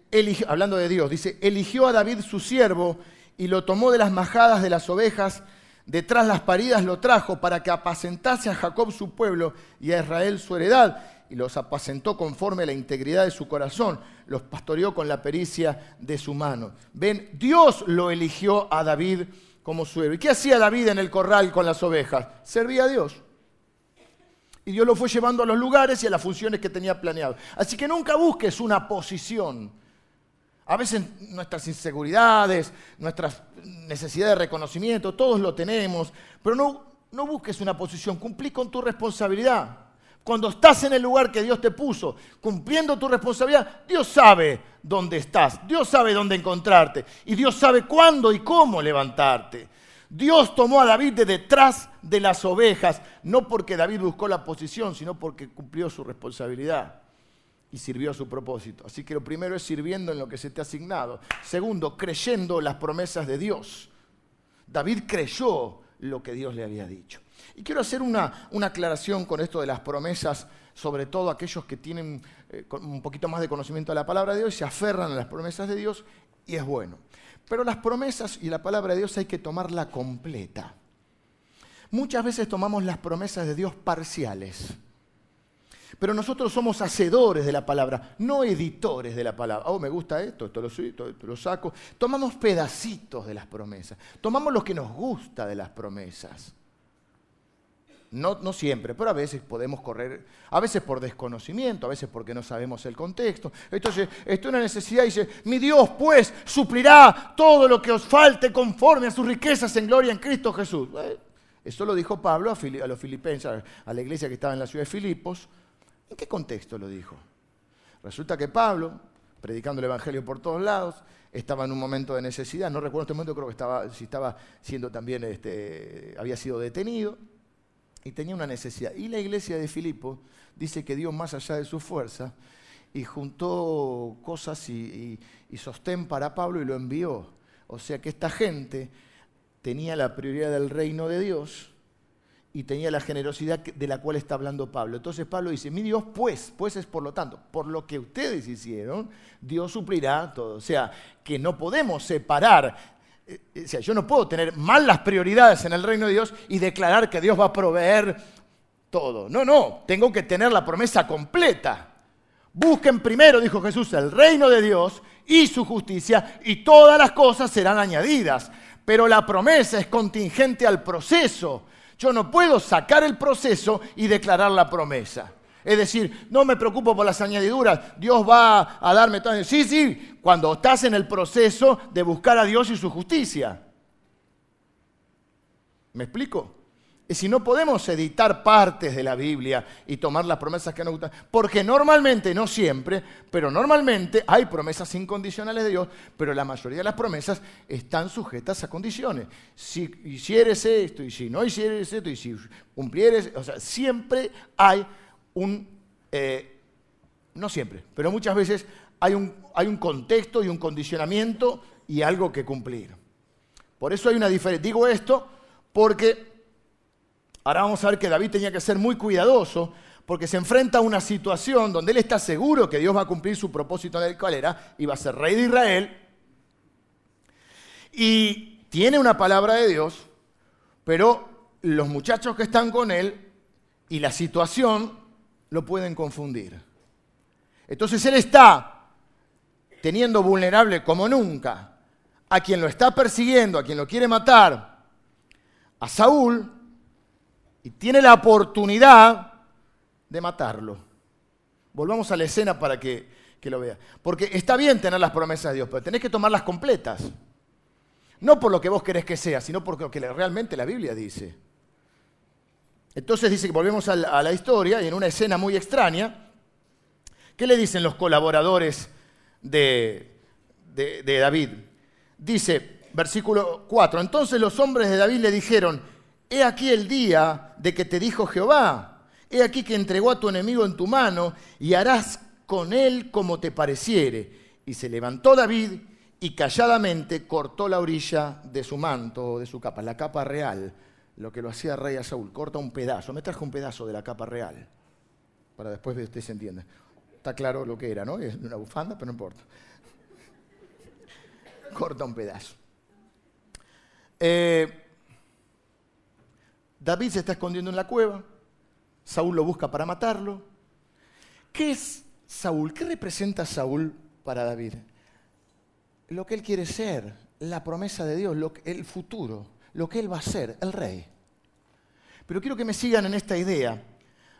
hablando 0.48 0.76
de 0.76 0.88
Dios, 0.88 1.08
dice, 1.08 1.38
eligió 1.40 1.86
a 1.86 1.92
David 1.92 2.22
su 2.22 2.40
siervo 2.40 2.98
y 3.36 3.46
lo 3.46 3.62
tomó 3.62 3.92
de 3.92 3.98
las 3.98 4.10
majadas 4.10 4.64
de 4.64 4.70
las 4.70 4.90
ovejas, 4.90 5.44
detrás 5.86 6.26
las 6.26 6.40
paridas 6.40 6.84
lo 6.84 6.98
trajo 6.98 7.40
para 7.40 7.62
que 7.62 7.70
apacentase 7.70 8.50
a 8.50 8.56
Jacob 8.56 8.90
su 8.90 9.12
pueblo 9.12 9.54
y 9.80 9.92
a 9.92 10.00
Israel 10.00 10.40
su 10.40 10.56
heredad 10.56 11.17
y 11.30 11.34
los 11.34 11.56
apacentó 11.56 12.16
conforme 12.16 12.62
a 12.62 12.66
la 12.66 12.72
integridad 12.72 13.24
de 13.24 13.30
su 13.30 13.48
corazón, 13.48 14.00
los 14.26 14.42
pastoreó 14.42 14.94
con 14.94 15.08
la 15.08 15.22
pericia 15.22 15.96
de 15.98 16.16
su 16.18 16.34
mano. 16.34 16.72
Ven, 16.92 17.30
Dios 17.34 17.84
lo 17.86 18.10
eligió 18.10 18.72
a 18.72 18.82
David 18.82 19.22
como 19.62 19.84
su. 19.84 20.04
¿Y 20.04 20.18
qué 20.18 20.30
hacía 20.30 20.58
David 20.58 20.88
en 20.88 20.98
el 20.98 21.10
corral 21.10 21.52
con 21.52 21.66
las 21.66 21.82
ovejas? 21.82 22.26
Servía 22.42 22.84
a 22.84 22.88
Dios. 22.88 23.16
Y 24.64 24.72
Dios 24.72 24.86
lo 24.86 24.94
fue 24.94 25.08
llevando 25.08 25.42
a 25.42 25.46
los 25.46 25.58
lugares 25.58 26.02
y 26.02 26.06
a 26.06 26.10
las 26.10 26.22
funciones 26.22 26.60
que 26.60 26.68
tenía 26.68 27.00
planeado. 27.00 27.36
Así 27.56 27.76
que 27.76 27.88
nunca 27.88 28.16
busques 28.16 28.60
una 28.60 28.86
posición. 28.86 29.72
A 30.66 30.76
veces 30.76 31.02
nuestras 31.30 31.66
inseguridades, 31.68 32.72
nuestras 32.98 33.42
necesidades 33.64 34.34
de 34.34 34.44
reconocimiento, 34.44 35.14
todos 35.14 35.40
lo 35.40 35.54
tenemos, 35.54 36.12
pero 36.42 36.54
no, 36.54 36.84
no 37.12 37.26
busques 37.26 37.62
una 37.62 37.76
posición, 37.76 38.16
cumplí 38.16 38.50
con 38.50 38.70
tu 38.70 38.82
responsabilidad. 38.82 39.87
Cuando 40.22 40.48
estás 40.48 40.84
en 40.84 40.92
el 40.92 41.02
lugar 41.02 41.32
que 41.32 41.42
Dios 41.42 41.60
te 41.60 41.70
puso, 41.70 42.16
cumpliendo 42.40 42.98
tu 42.98 43.08
responsabilidad, 43.08 43.82
Dios 43.86 44.06
sabe 44.06 44.60
dónde 44.82 45.16
estás, 45.16 45.66
Dios 45.66 45.88
sabe 45.88 46.12
dónde 46.12 46.34
encontrarte 46.34 47.04
y 47.24 47.34
Dios 47.34 47.54
sabe 47.54 47.86
cuándo 47.86 48.30
y 48.32 48.40
cómo 48.40 48.82
levantarte. 48.82 49.68
Dios 50.10 50.54
tomó 50.54 50.80
a 50.80 50.86
David 50.86 51.12
de 51.12 51.24
detrás 51.24 51.88
de 52.00 52.20
las 52.20 52.44
ovejas, 52.44 53.02
no 53.22 53.46
porque 53.46 53.76
David 53.76 54.00
buscó 54.00 54.26
la 54.28 54.42
posición, 54.44 54.94
sino 54.94 55.18
porque 55.18 55.48
cumplió 55.48 55.90
su 55.90 56.02
responsabilidad 56.02 57.02
y 57.70 57.78
sirvió 57.78 58.10
a 58.10 58.14
su 58.14 58.28
propósito. 58.28 58.84
Así 58.86 59.04
que 59.04 59.14
lo 59.14 59.22
primero 59.22 59.54
es 59.54 59.62
sirviendo 59.62 60.12
en 60.12 60.18
lo 60.18 60.28
que 60.28 60.38
se 60.38 60.50
te 60.50 60.60
ha 60.60 60.62
asignado. 60.62 61.20
Segundo, 61.42 61.96
creyendo 61.96 62.60
las 62.60 62.76
promesas 62.76 63.26
de 63.26 63.36
Dios. 63.36 63.90
David 64.66 65.02
creyó 65.06 65.80
lo 66.00 66.22
que 66.22 66.32
Dios 66.32 66.54
le 66.54 66.64
había 66.64 66.86
dicho. 66.86 67.20
Y 67.58 67.64
quiero 67.64 67.80
hacer 67.80 68.02
una, 68.02 68.48
aclaración 68.62 69.24
con 69.24 69.40
esto 69.40 69.60
de 69.60 69.66
las 69.66 69.80
promesas, 69.80 70.46
sobre 70.74 71.06
todo 71.06 71.28
aquellos 71.28 71.64
que 71.64 71.76
tienen 71.76 72.22
eh, 72.50 72.64
un 72.70 73.02
poquito 73.02 73.26
más 73.26 73.40
de 73.40 73.48
conocimiento 73.48 73.90
de 73.90 73.96
la 73.96 74.06
palabra 74.06 74.32
de 74.32 74.38
Dios 74.38 74.54
y 74.54 74.58
se 74.58 74.64
aferran 74.64 75.10
a 75.10 75.16
las 75.16 75.26
promesas 75.26 75.68
de 75.68 75.74
Dios, 75.74 76.04
y 76.46 76.54
es 76.54 76.64
bueno. 76.64 76.98
Pero 77.48 77.64
las 77.64 77.78
promesas 77.78 78.38
y 78.40 78.48
la 78.48 78.62
palabra 78.62 78.94
de 78.94 79.00
Dios 79.00 79.18
hay 79.18 79.24
que 79.24 79.38
tomarla 79.38 79.90
completa. 79.90 80.72
Muchas 81.90 82.24
veces 82.24 82.48
tomamos 82.48 82.84
las 82.84 82.98
promesas 82.98 83.44
de 83.44 83.56
Dios 83.56 83.74
parciales. 83.74 84.74
Pero 85.98 86.14
nosotros 86.14 86.52
somos 86.52 86.80
hacedores 86.80 87.44
de 87.44 87.50
la 87.50 87.66
palabra, 87.66 88.14
no 88.18 88.44
editores 88.44 89.16
de 89.16 89.24
la 89.24 89.34
palabra. 89.34 89.66
Oh, 89.66 89.80
me 89.80 89.88
gusta 89.88 90.22
esto, 90.22 90.46
esto 90.46 90.60
lo, 90.60 90.68
esto 90.68 91.26
lo 91.26 91.36
saco. 91.36 91.72
Tomamos 91.98 92.36
pedacitos 92.36 93.26
de 93.26 93.34
las 93.34 93.46
promesas. 93.46 93.98
Tomamos 94.20 94.52
lo 94.52 94.62
que 94.62 94.74
nos 94.74 94.92
gusta 94.92 95.44
de 95.44 95.56
las 95.56 95.70
promesas. 95.70 96.54
No, 98.10 98.38
no, 98.40 98.54
siempre, 98.54 98.94
pero 98.94 99.10
a 99.10 99.12
veces 99.12 99.42
podemos 99.42 99.82
correr, 99.82 100.24
a 100.50 100.60
veces 100.60 100.82
por 100.82 100.98
desconocimiento, 100.98 101.86
a 101.86 101.90
veces 101.90 102.08
porque 102.10 102.32
no 102.32 102.42
sabemos 102.42 102.86
el 102.86 102.96
contexto. 102.96 103.52
Entonces, 103.70 104.08
esto 104.24 104.48
es 104.48 104.52
una 104.52 104.62
necesidad 104.62 105.02
y 105.02 105.06
dice, 105.06 105.28
mi 105.44 105.58
Dios 105.58 105.90
pues 105.98 106.32
suplirá 106.46 107.34
todo 107.36 107.68
lo 107.68 107.82
que 107.82 107.92
os 107.92 108.04
falte 108.04 108.50
conforme 108.50 109.08
a 109.08 109.10
sus 109.10 109.26
riquezas 109.26 109.76
en 109.76 109.86
gloria 109.86 110.10
en 110.10 110.18
Cristo 110.18 110.54
Jesús. 110.54 110.88
Eso 111.62 111.84
lo 111.84 111.94
dijo 111.94 112.22
Pablo 112.22 112.50
a, 112.50 112.86
los 112.86 112.98
filipenses, 112.98 113.62
a 113.84 113.92
la 113.92 114.00
iglesia 114.00 114.26
que 114.26 114.34
estaba 114.34 114.54
en 114.54 114.60
la 114.60 114.66
ciudad 114.66 114.86
de 114.86 114.90
Filipos. 114.90 115.46
¿En 116.08 116.16
qué 116.16 116.26
contexto 116.26 116.78
lo 116.78 116.88
dijo? 116.88 117.14
Resulta 118.02 118.38
que 118.38 118.48
Pablo, 118.48 118.98
predicando 119.42 119.80
el 119.80 119.84
Evangelio 119.84 120.24
por 120.24 120.40
todos 120.40 120.62
lados, 120.62 120.94
estaba 121.30 121.66
en 121.66 121.72
un 121.72 121.78
momento 121.78 122.14
de 122.14 122.22
necesidad, 122.22 122.70
no 122.70 122.80
recuerdo 122.80 123.02
este 123.02 123.12
momento, 123.12 123.34
creo 123.34 123.48
que 123.48 123.52
estaba, 123.52 123.92
si 123.92 124.04
estaba 124.04 124.34
siendo 124.62 124.90
también, 124.90 125.24
este, 125.24 126.16
había 126.18 126.38
sido 126.38 126.58
detenido, 126.58 127.18
y 128.08 128.12
tenía 128.12 128.34
una 128.34 128.46
necesidad. 128.46 128.94
Y 128.94 129.08
la 129.08 129.18
iglesia 129.18 129.58
de 129.58 129.68
Filipo 129.68 130.18
dice 130.56 130.82
que 130.82 130.96
dio 130.96 131.12
más 131.12 131.34
allá 131.34 131.56
de 131.56 131.66
su 131.66 131.78
fuerza 131.78 132.32
y 132.94 133.04
juntó 133.04 134.16
cosas 134.22 134.66
y, 134.70 135.20
sostén 135.58 136.06
para 136.06 136.34
Pablo 136.34 136.62
y 136.62 136.64
lo 136.64 136.74
envió. 136.74 137.28
O 137.66 137.78
sea 137.78 138.00
que 138.00 138.08
esta 138.08 138.30
gente 138.30 138.90
tenía 139.60 139.94
la 139.94 140.16
prioridad 140.16 140.50
del 140.50 140.70
reino 140.70 141.06
de 141.06 141.20
Dios 141.20 141.70
y 142.54 142.64
tenía 142.64 142.90
la 142.90 143.00
generosidad 143.00 143.58
de 143.58 143.86
la 143.86 144.00
cual 144.00 144.16
está 144.16 144.34
hablando 144.34 144.72
Pablo. 144.72 144.96
Entonces 144.96 145.26
Pablo 145.26 145.50
dice, 145.50 145.70
mi 145.70 145.82
Dios 145.82 146.02
pues, 146.14 146.50
pues 146.56 146.76
es 146.76 146.86
por 146.86 147.02
lo 147.02 147.12
tanto, 147.12 147.38
por 147.50 147.66
lo 147.66 147.86
que 147.86 147.98
ustedes 147.98 148.48
hicieron, 148.48 149.10
Dios 149.42 149.72
suplirá 149.72 150.32
todo. 150.32 150.54
O 150.54 150.60
sea, 150.62 150.90
que 151.22 151.38
no 151.38 151.58
podemos 151.58 152.04
separar 152.04 152.97
o 153.28 153.68
sea, 153.68 153.80
yo 153.80 153.92
no 153.92 154.06
puedo 154.06 154.26
tener 154.26 154.56
mal 154.56 154.86
las 154.86 155.00
prioridades 155.00 155.64
en 155.64 155.72
el 155.74 155.82
reino 155.82 156.06
de 156.06 156.12
Dios 156.12 156.32
y 156.48 156.58
declarar 156.58 157.10
que 157.10 157.20
Dios 157.20 157.38
va 157.38 157.46
a 157.46 157.52
proveer 157.52 158.16
todo. 158.90 159.28
No, 159.28 159.44
no, 159.44 159.84
tengo 159.86 160.10
que 160.10 160.22
tener 160.22 160.50
la 160.50 160.64
promesa 160.64 161.06
completa. 161.06 161.88
Busquen 162.52 163.00
primero, 163.00 163.40
dijo 163.40 163.60
Jesús, 163.60 163.92
el 163.92 164.10
reino 164.10 164.48
de 164.48 164.62
Dios 164.62 165.02
y 165.26 165.46
su 165.46 165.64
justicia 165.64 166.40
y 166.44 166.64
todas 166.64 166.98
las 166.98 167.12
cosas 167.12 167.50
serán 167.50 167.78
añadidas. 167.78 168.50
Pero 168.84 169.06
la 169.06 169.26
promesa 169.26 169.78
es 169.78 169.86
contingente 169.88 170.66
al 170.66 170.82
proceso. 170.82 171.64
Yo 171.98 172.12
no 172.12 172.30
puedo 172.30 172.58
sacar 172.58 173.02
el 173.02 173.18
proceso 173.18 173.82
y 173.96 174.06
declarar 174.06 174.50
la 174.50 174.70
promesa. 174.70 175.32
Es 175.68 175.76
decir, 175.76 176.26
no 176.30 176.46
me 176.46 176.56
preocupo 176.56 176.96
por 176.96 177.04
las 177.04 177.20
añadiduras, 177.20 177.78
Dios 177.98 178.26
va 178.26 178.78
a 178.80 178.94
darme 178.94 179.20
todo. 179.20 179.44
Sí, 179.44 179.64
sí, 179.64 180.18
cuando 180.22 180.54
estás 180.54 180.84
en 180.84 180.94
el 180.94 181.06
proceso 181.06 181.78
de 181.92 182.02
buscar 182.02 182.38
a 182.38 182.46
Dios 182.46 182.70
y 182.70 182.76
su 182.78 182.88
justicia. 182.88 183.60
¿Me 185.92 186.04
explico? 186.04 186.54
Y 187.06 187.12
si 187.14 187.28
no 187.28 187.44
podemos 187.44 187.86
editar 187.90 188.42
partes 188.42 188.96
de 188.96 189.02
la 189.02 189.14
Biblia 189.14 189.62
y 189.86 189.98
tomar 189.98 190.24
las 190.24 190.38
promesas 190.38 190.72
que 190.72 190.82
nos 190.82 190.92
gustan, 190.92 191.10
porque 191.30 191.62
normalmente, 191.62 192.34
no 192.34 192.46
siempre, 192.46 193.04
pero 193.30 193.50
normalmente 193.50 194.24
hay 194.26 194.46
promesas 194.46 194.94
incondicionales 194.94 195.64
de 195.64 195.70
Dios, 195.70 195.88
pero 196.16 196.32
la 196.32 196.46
mayoría 196.46 196.78
de 196.78 196.84
las 196.84 196.94
promesas 196.94 197.42
están 197.68 198.08
sujetas 198.08 198.64
a 198.64 198.70
condiciones. 198.70 199.26
Si 199.54 199.82
hicieres 200.06 200.64
esto, 200.64 201.02
y 201.02 201.10
si 201.10 201.28
no 201.28 201.44
hicieres 201.44 201.92
esto, 201.92 202.08
y 202.08 202.16
si 202.16 202.34
cumplieres, 202.74 203.32
o 203.36 203.44
sea, 203.44 203.60
siempre 203.60 204.30
hay 204.56 204.86
eh, 206.12 206.60
no 207.34 207.48
siempre, 207.48 207.84
pero 207.94 208.10
muchas 208.10 208.34
veces 208.34 208.66
hay 209.00 209.14
un, 209.14 209.34
hay 209.54 209.66
un 209.66 209.76
contexto 209.76 210.42
y 210.42 210.48
un 210.48 210.58
condicionamiento 210.58 211.62
y 211.86 212.02
algo 212.02 212.32
que 212.32 212.44
cumplir. 212.44 212.94
Por 213.78 213.92
eso 213.92 214.08
hay 214.08 214.16
una 214.16 214.28
diferencia. 214.28 214.62
Digo 214.62 214.86
esto 214.86 215.28
porque 215.72 216.32
ahora 217.44 217.62
vamos 217.62 217.82
a 217.84 217.90
ver 217.90 217.98
que 217.98 218.08
David 218.08 218.30
tenía 218.30 218.52
que 218.52 218.60
ser 218.60 218.78
muy 218.78 218.96
cuidadoso 218.96 219.72
porque 220.04 220.26
se 220.26 220.38
enfrenta 220.38 220.78
a 220.78 220.80
una 220.80 221.00
situación 221.00 221.72
donde 221.72 221.92
él 221.92 221.98
está 221.98 222.18
seguro 222.18 222.68
que 222.68 222.78
Dios 222.78 222.96
va 222.96 223.02
a 223.02 223.06
cumplir 223.06 223.36
su 223.36 223.52
propósito 223.52 224.02
en 224.02 224.08
el 224.08 224.18
cual 224.18 224.34
era, 224.34 224.74
iba 224.78 224.94
a 224.94 224.96
ser 224.96 225.14
rey 225.14 225.34
de 225.34 225.42
Israel, 225.42 226.08
y 227.92 228.64
tiene 228.68 228.98
una 228.98 229.16
palabra 229.16 229.54
de 229.54 229.68
Dios, 229.68 230.06
pero 230.84 231.28
los 231.62 231.88
muchachos 231.88 232.36
que 232.36 232.44
están 232.44 232.70
con 232.70 232.90
él 232.90 233.32
y 233.88 233.98
la 233.98 234.12
situación 234.12 234.98
lo 235.50 235.64
pueden 235.64 235.94
confundir. 235.94 236.60
Entonces 237.66 238.04
él 238.06 238.14
está 238.14 238.86
teniendo 239.82 240.22
vulnerable 240.22 240.82
como 240.82 241.08
nunca 241.08 241.76
a 242.28 242.40
quien 242.40 242.60
lo 242.60 242.66
está 242.66 242.94
persiguiendo, 242.94 243.58
a 243.58 243.64
quien 243.64 243.78
lo 243.78 243.86
quiere 243.86 244.08
matar, 244.08 244.84
a 245.80 245.88
Saúl, 245.88 246.52
y 247.62 247.70
tiene 247.70 248.02
la 248.02 248.14
oportunidad 248.14 249.32
de 250.08 250.20
matarlo. 250.20 250.78
Volvamos 251.72 252.10
a 252.10 252.16
la 252.16 252.24
escena 252.24 252.58
para 252.58 252.78
que, 252.78 253.08
que 253.40 253.50
lo 253.50 253.60
vea. 253.60 253.78
Porque 254.02 254.30
está 254.32 254.56
bien 254.56 254.80
tener 254.80 255.00
las 255.00 255.10
promesas 255.10 255.52
de 255.52 255.56
Dios, 255.56 255.68
pero 255.70 255.82
tenés 255.82 256.00
que 256.00 256.10
tomarlas 256.10 256.42
completas. 256.42 257.02
No 258.20 258.40
por 258.40 258.50
lo 258.50 258.60
que 258.60 258.68
vos 258.68 258.82
querés 258.82 259.04
que 259.04 259.16
sea, 259.16 259.40
sino 259.40 259.62
por 259.62 259.80
lo 259.80 259.90
que 259.90 260.00
realmente 260.00 260.56
la 260.56 260.64
Biblia 260.64 260.94
dice. 260.94 261.36
Entonces 262.98 263.30
dice 263.30 263.46
que 263.46 263.52
volvemos 263.52 263.88
a 263.88 263.94
la, 263.94 264.32
historia 264.32 264.82
y 264.82 264.88
en 264.88 264.94
una 264.94 265.06
escena 265.06 265.36
muy 265.36 265.54
extraña, 265.54 266.32
¿qué 267.36 267.46
le 267.46 267.56
dicen 267.56 267.84
los 267.84 267.94
colaboradores 267.94 268.88
de, 269.40 270.16
David? 270.74 271.50
Dice, 272.18 272.80
versículo 272.92 273.66
4, 273.68 274.00
entonces 274.00 274.40
los 274.40 274.58
hombres 274.58 274.90
de 274.90 274.96
David 274.96 275.18
le 275.18 275.30
dijeron, 275.30 275.80
he 276.28 276.42
aquí 276.42 276.70
el 276.70 276.88
día 276.88 277.54
de 277.56 277.72
que 277.72 277.84
te 277.84 278.00
dijo 278.00 278.26
Jehová, 278.26 279.06
he 279.30 279.44
aquí 279.44 279.62
que 279.62 279.76
entregó 279.76 280.10
a 280.10 280.18
tu 280.18 280.28
enemigo 280.28 280.64
en 280.64 280.76
tu 280.76 280.88
mano 280.88 281.34
y 281.60 281.74
harás 281.74 282.18
con 282.46 282.72
él 282.72 283.12
como 283.12 283.38
te 283.38 283.52
pareciere. 283.52 284.56
Y 284.66 284.74
se 284.74 284.88
levantó 284.88 285.36
David 285.36 285.70
y 286.18 286.34
calladamente 286.34 287.28
cortó 287.28 287.68
la 287.68 287.78
orilla 287.78 288.42
de 288.42 288.64
su 288.64 288.76
manto, 288.76 289.38
de 289.38 289.46
su 289.46 289.60
capa, 289.60 289.82
la 289.82 289.96
capa 289.96 290.24
real 290.24 290.74
lo 291.18 291.32
que 291.32 291.42
lo 291.42 291.48
hacía 291.48 291.74
rey 291.74 291.96
a 291.96 292.04
Saúl, 292.04 292.32
corta 292.32 292.58
un 292.58 292.70
pedazo, 292.70 293.12
me 293.12 293.22
trajo 293.22 293.44
un 293.44 293.50
pedazo 293.50 293.86
de 293.86 293.92
la 293.92 294.02
capa 294.02 294.24
real, 294.24 294.68
para 295.56 295.70
después 295.70 295.96
que 295.96 296.04
usted 296.04 296.20
se 296.20 296.32
entienda. 296.32 296.64
Está 297.16 297.34
claro 297.34 297.66
lo 297.66 297.76
que 297.76 297.90
era, 297.90 298.04
¿no? 298.04 298.18
Es 298.18 298.36
una 298.36 298.54
bufanda, 298.54 298.94
pero 298.94 299.06
no 299.06 299.12
importa. 299.12 299.42
corta 301.74 302.04
un 302.04 302.14
pedazo. 302.14 302.54
Eh, 304.20 304.86
David 306.78 307.10
se 307.10 307.18
está 307.18 307.32
escondiendo 307.32 307.70
en 307.70 307.76
la 307.76 307.88
cueva, 307.88 308.22
Saúl 309.02 309.34
lo 309.34 309.44
busca 309.44 309.68
para 309.68 309.84
matarlo. 309.84 310.42
¿Qué 311.52 311.72
es 311.72 312.04
Saúl? 312.26 312.72
¿Qué 312.72 312.84
representa 312.84 313.44
Saúl 313.44 313.92
para 314.22 314.44
David? 314.44 314.74
Lo 316.10 316.24
que 316.24 316.34
él 316.34 316.42
quiere 316.42 316.64
ser, 316.64 317.12
la 317.40 317.64
promesa 317.64 318.04
de 318.04 318.14
Dios, 318.14 318.36
el 318.64 318.84
futuro 318.84 319.57
lo 319.78 319.88
que 319.88 320.00
él 320.00 320.12
va 320.12 320.18
a 320.18 320.22
ser, 320.22 320.58
el 320.60 320.72
rey. 320.72 321.06
Pero 322.26 322.40
quiero 322.40 322.56
que 322.56 322.64
me 322.64 322.74
sigan 322.74 323.06
en 323.06 323.14
esta 323.14 323.36
idea, 323.36 323.80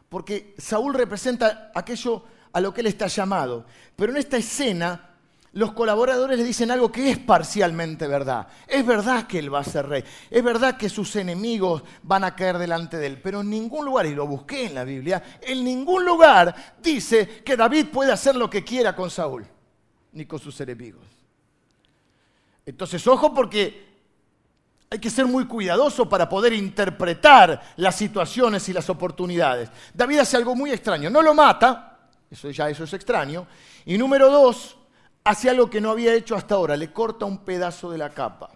porque 0.08 0.56
Saúl 0.58 0.94
representa 0.94 1.70
aquello 1.76 2.24
a 2.52 2.60
lo 2.60 2.74
que 2.74 2.80
él 2.80 2.88
está 2.88 3.06
llamado. 3.06 3.64
Pero 3.94 4.10
en 4.10 4.18
esta 4.18 4.36
escena, 4.36 5.10
los 5.52 5.74
colaboradores 5.74 6.36
le 6.36 6.42
dicen 6.42 6.72
algo 6.72 6.90
que 6.90 7.08
es 7.12 7.18
parcialmente 7.18 8.08
verdad. 8.08 8.48
Es 8.66 8.84
verdad 8.84 9.28
que 9.28 9.38
él 9.38 9.54
va 9.54 9.60
a 9.60 9.64
ser 9.64 9.86
rey. 9.86 10.02
Es 10.28 10.42
verdad 10.42 10.76
que 10.76 10.88
sus 10.88 11.14
enemigos 11.14 11.84
van 12.02 12.24
a 12.24 12.34
caer 12.34 12.58
delante 12.58 12.96
de 12.96 13.06
él. 13.06 13.20
Pero 13.22 13.42
en 13.42 13.50
ningún 13.50 13.84
lugar, 13.84 14.06
y 14.06 14.16
lo 14.16 14.26
busqué 14.26 14.66
en 14.66 14.74
la 14.74 14.82
Biblia, 14.82 15.22
en 15.40 15.62
ningún 15.62 16.04
lugar 16.04 16.74
dice 16.82 17.44
que 17.44 17.56
David 17.56 17.86
puede 17.92 18.10
hacer 18.10 18.34
lo 18.34 18.50
que 18.50 18.64
quiera 18.64 18.96
con 18.96 19.08
Saúl, 19.08 19.46
ni 20.14 20.26
con 20.26 20.40
sus 20.40 20.60
enemigos. 20.60 21.06
Entonces, 22.66 23.06
ojo 23.06 23.32
porque 23.32 23.87
hay 24.90 24.98
que 24.98 25.10
ser 25.10 25.26
muy 25.26 25.46
cuidadoso 25.46 26.08
para 26.08 26.28
poder 26.28 26.52
interpretar 26.54 27.74
las 27.76 27.94
situaciones 27.94 28.68
y 28.68 28.72
las 28.72 28.88
oportunidades. 28.88 29.70
David 29.92 30.20
hace 30.20 30.36
algo 30.36 30.54
muy 30.54 30.70
extraño. 30.70 31.10
No 31.10 31.20
lo 31.20 31.34
mata, 31.34 31.98
eso 32.30 32.50
ya 32.50 32.70
eso 32.70 32.84
es 32.84 32.92
extraño. 32.94 33.46
Y 33.84 33.98
número 33.98 34.30
dos, 34.30 34.76
hace 35.24 35.50
algo 35.50 35.68
que 35.68 35.80
no 35.80 35.90
había 35.90 36.14
hecho 36.14 36.34
hasta 36.36 36.54
ahora, 36.54 36.76
le 36.76 36.90
corta 36.90 37.26
un 37.26 37.38
pedazo 37.38 37.90
de 37.90 37.98
la 37.98 38.10
capa. 38.10 38.50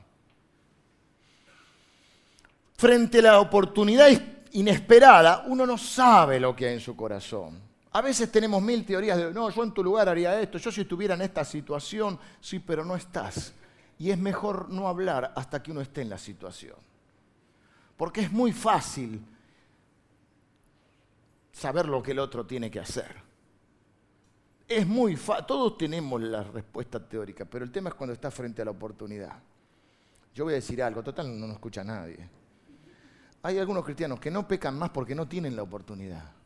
Frente 2.76 3.18
a 3.18 3.22
la 3.22 3.40
oportunidad 3.40 4.08
inesperada, 4.52 5.44
uno 5.46 5.66
no 5.66 5.76
sabe 5.76 6.40
lo 6.40 6.56
que 6.56 6.66
hay 6.66 6.74
en 6.74 6.80
su 6.80 6.96
corazón. 6.96 7.60
A 7.92 8.00
veces 8.00 8.32
tenemos 8.32 8.62
mil 8.62 8.86
teorías 8.86 9.18
de, 9.18 9.34
no, 9.34 9.50
yo 9.50 9.62
en 9.62 9.72
tu 9.72 9.84
lugar 9.84 10.08
haría 10.08 10.40
esto, 10.40 10.56
yo 10.56 10.72
si 10.72 10.80
estuviera 10.80 11.14
en 11.14 11.20
esta 11.20 11.44
situación, 11.44 12.18
sí, 12.40 12.58
pero 12.58 12.86
no 12.86 12.96
estás 12.96 13.52
y 13.98 14.10
es 14.10 14.18
mejor 14.18 14.70
no 14.70 14.88
hablar 14.88 15.32
hasta 15.36 15.62
que 15.62 15.70
uno 15.70 15.80
esté 15.80 16.02
en 16.02 16.10
la 16.10 16.18
situación. 16.18 16.76
Porque 17.96 18.22
es 18.22 18.32
muy 18.32 18.52
fácil 18.52 19.24
saber 21.52 21.86
lo 21.86 22.02
que 22.02 22.12
el 22.12 22.18
otro 22.18 22.46
tiene 22.46 22.70
que 22.70 22.80
hacer. 22.80 23.14
Es 24.66 24.86
muy 24.86 25.16
fácil, 25.16 25.46
todos 25.46 25.78
tenemos 25.78 26.20
la 26.20 26.42
respuesta 26.42 27.06
teórica, 27.06 27.44
pero 27.44 27.64
el 27.64 27.70
tema 27.70 27.90
es 27.90 27.94
cuando 27.94 28.14
está 28.14 28.30
frente 28.30 28.62
a 28.62 28.64
la 28.64 28.70
oportunidad. 28.70 29.38
Yo 30.34 30.44
voy 30.44 30.54
a 30.54 30.56
decir 30.56 30.82
algo, 30.82 31.02
total 31.02 31.38
no 31.38 31.46
nos 31.46 31.56
escucha 31.56 31.84
nadie. 31.84 32.28
hay 33.42 33.58
algunos 33.58 33.84
cristianos 33.84 34.18
que 34.18 34.30
no 34.30 34.48
pecan 34.48 34.78
más 34.78 34.90
porque 34.90 35.14
no 35.14 35.28
tienen 35.28 35.54
la 35.54 35.62
oportunidad. 35.62 36.41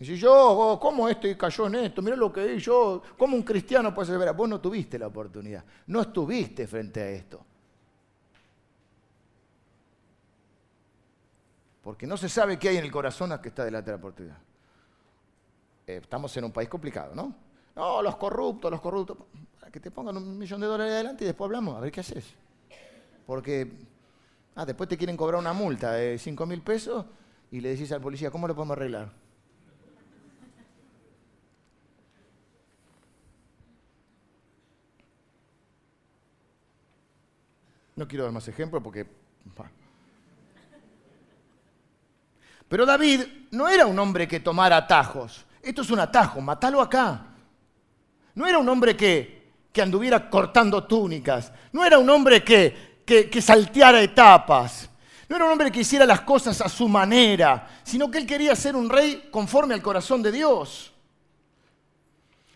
Dice, 0.00 0.16
yo, 0.16 0.78
¿cómo 0.80 1.10
este 1.10 1.36
cayó 1.36 1.66
en 1.66 1.74
esto? 1.74 2.00
Mira 2.00 2.16
lo 2.16 2.32
que 2.32 2.58
yo. 2.58 3.02
¿Cómo 3.18 3.36
un 3.36 3.42
cristiano 3.42 3.94
puede 3.94 4.06
ser? 4.08 4.32
Vos 4.32 4.48
no 4.48 4.58
tuviste 4.58 4.98
la 4.98 5.08
oportunidad. 5.08 5.62
No 5.88 6.00
estuviste 6.00 6.66
frente 6.66 7.02
a 7.02 7.10
esto. 7.10 7.44
Porque 11.82 12.06
no 12.06 12.16
se 12.16 12.30
sabe 12.30 12.58
qué 12.58 12.70
hay 12.70 12.78
en 12.78 12.84
el 12.84 12.90
corazón 12.90 13.38
que 13.42 13.50
está 13.50 13.62
delante 13.62 13.90
de 13.90 13.96
la 13.98 13.98
oportunidad. 13.98 14.38
Eh, 15.86 16.00
estamos 16.02 16.34
en 16.34 16.44
un 16.44 16.52
país 16.52 16.70
complicado, 16.70 17.14
¿no? 17.14 17.34
No, 17.76 18.00
los 18.00 18.16
corruptos, 18.16 18.70
los 18.70 18.80
corruptos. 18.80 19.18
Para 19.58 19.70
que 19.70 19.80
te 19.80 19.90
pongan 19.90 20.16
un 20.16 20.38
millón 20.38 20.62
de 20.62 20.66
dólares 20.66 20.94
adelante 20.94 21.24
y 21.24 21.26
después 21.26 21.46
hablamos, 21.46 21.76
a 21.76 21.80
ver 21.80 21.92
qué 21.92 22.00
haces. 22.00 22.24
Porque 23.26 23.70
ah, 24.54 24.64
después 24.64 24.88
te 24.88 24.96
quieren 24.96 25.18
cobrar 25.18 25.38
una 25.38 25.52
multa 25.52 25.92
de 25.92 26.18
5 26.18 26.46
mil 26.46 26.62
pesos 26.62 27.04
y 27.50 27.60
le 27.60 27.68
decís 27.68 27.92
al 27.92 28.00
policía, 28.00 28.30
¿cómo 28.30 28.48
lo 28.48 28.54
podemos 28.54 28.78
arreglar? 28.78 29.29
No 38.00 38.08
quiero 38.08 38.24
dar 38.24 38.32
más 38.32 38.48
ejemplos 38.48 38.82
porque... 38.82 39.06
Pero 42.66 42.86
David 42.86 43.20
no 43.50 43.68
era 43.68 43.84
un 43.84 43.98
hombre 43.98 44.26
que 44.26 44.40
tomara 44.40 44.78
atajos. 44.78 45.44
Esto 45.60 45.82
es 45.82 45.90
un 45.90 46.00
atajo, 46.00 46.40
matalo 46.40 46.80
acá. 46.80 47.26
No 48.34 48.46
era 48.46 48.56
un 48.56 48.66
hombre 48.70 48.96
que, 48.96 49.50
que 49.70 49.82
anduviera 49.82 50.30
cortando 50.30 50.84
túnicas. 50.84 51.52
No 51.72 51.84
era 51.84 51.98
un 51.98 52.08
hombre 52.08 52.42
que, 52.42 53.02
que, 53.04 53.28
que 53.28 53.42
salteara 53.42 54.00
etapas. 54.00 54.88
No 55.28 55.36
era 55.36 55.44
un 55.44 55.50
hombre 55.50 55.70
que 55.70 55.80
hiciera 55.80 56.06
las 56.06 56.22
cosas 56.22 56.58
a 56.62 56.70
su 56.70 56.88
manera, 56.88 57.68
sino 57.82 58.10
que 58.10 58.16
él 58.16 58.26
quería 58.26 58.56
ser 58.56 58.76
un 58.76 58.88
rey 58.88 59.28
conforme 59.30 59.74
al 59.74 59.82
corazón 59.82 60.22
de 60.22 60.32
Dios. 60.32 60.90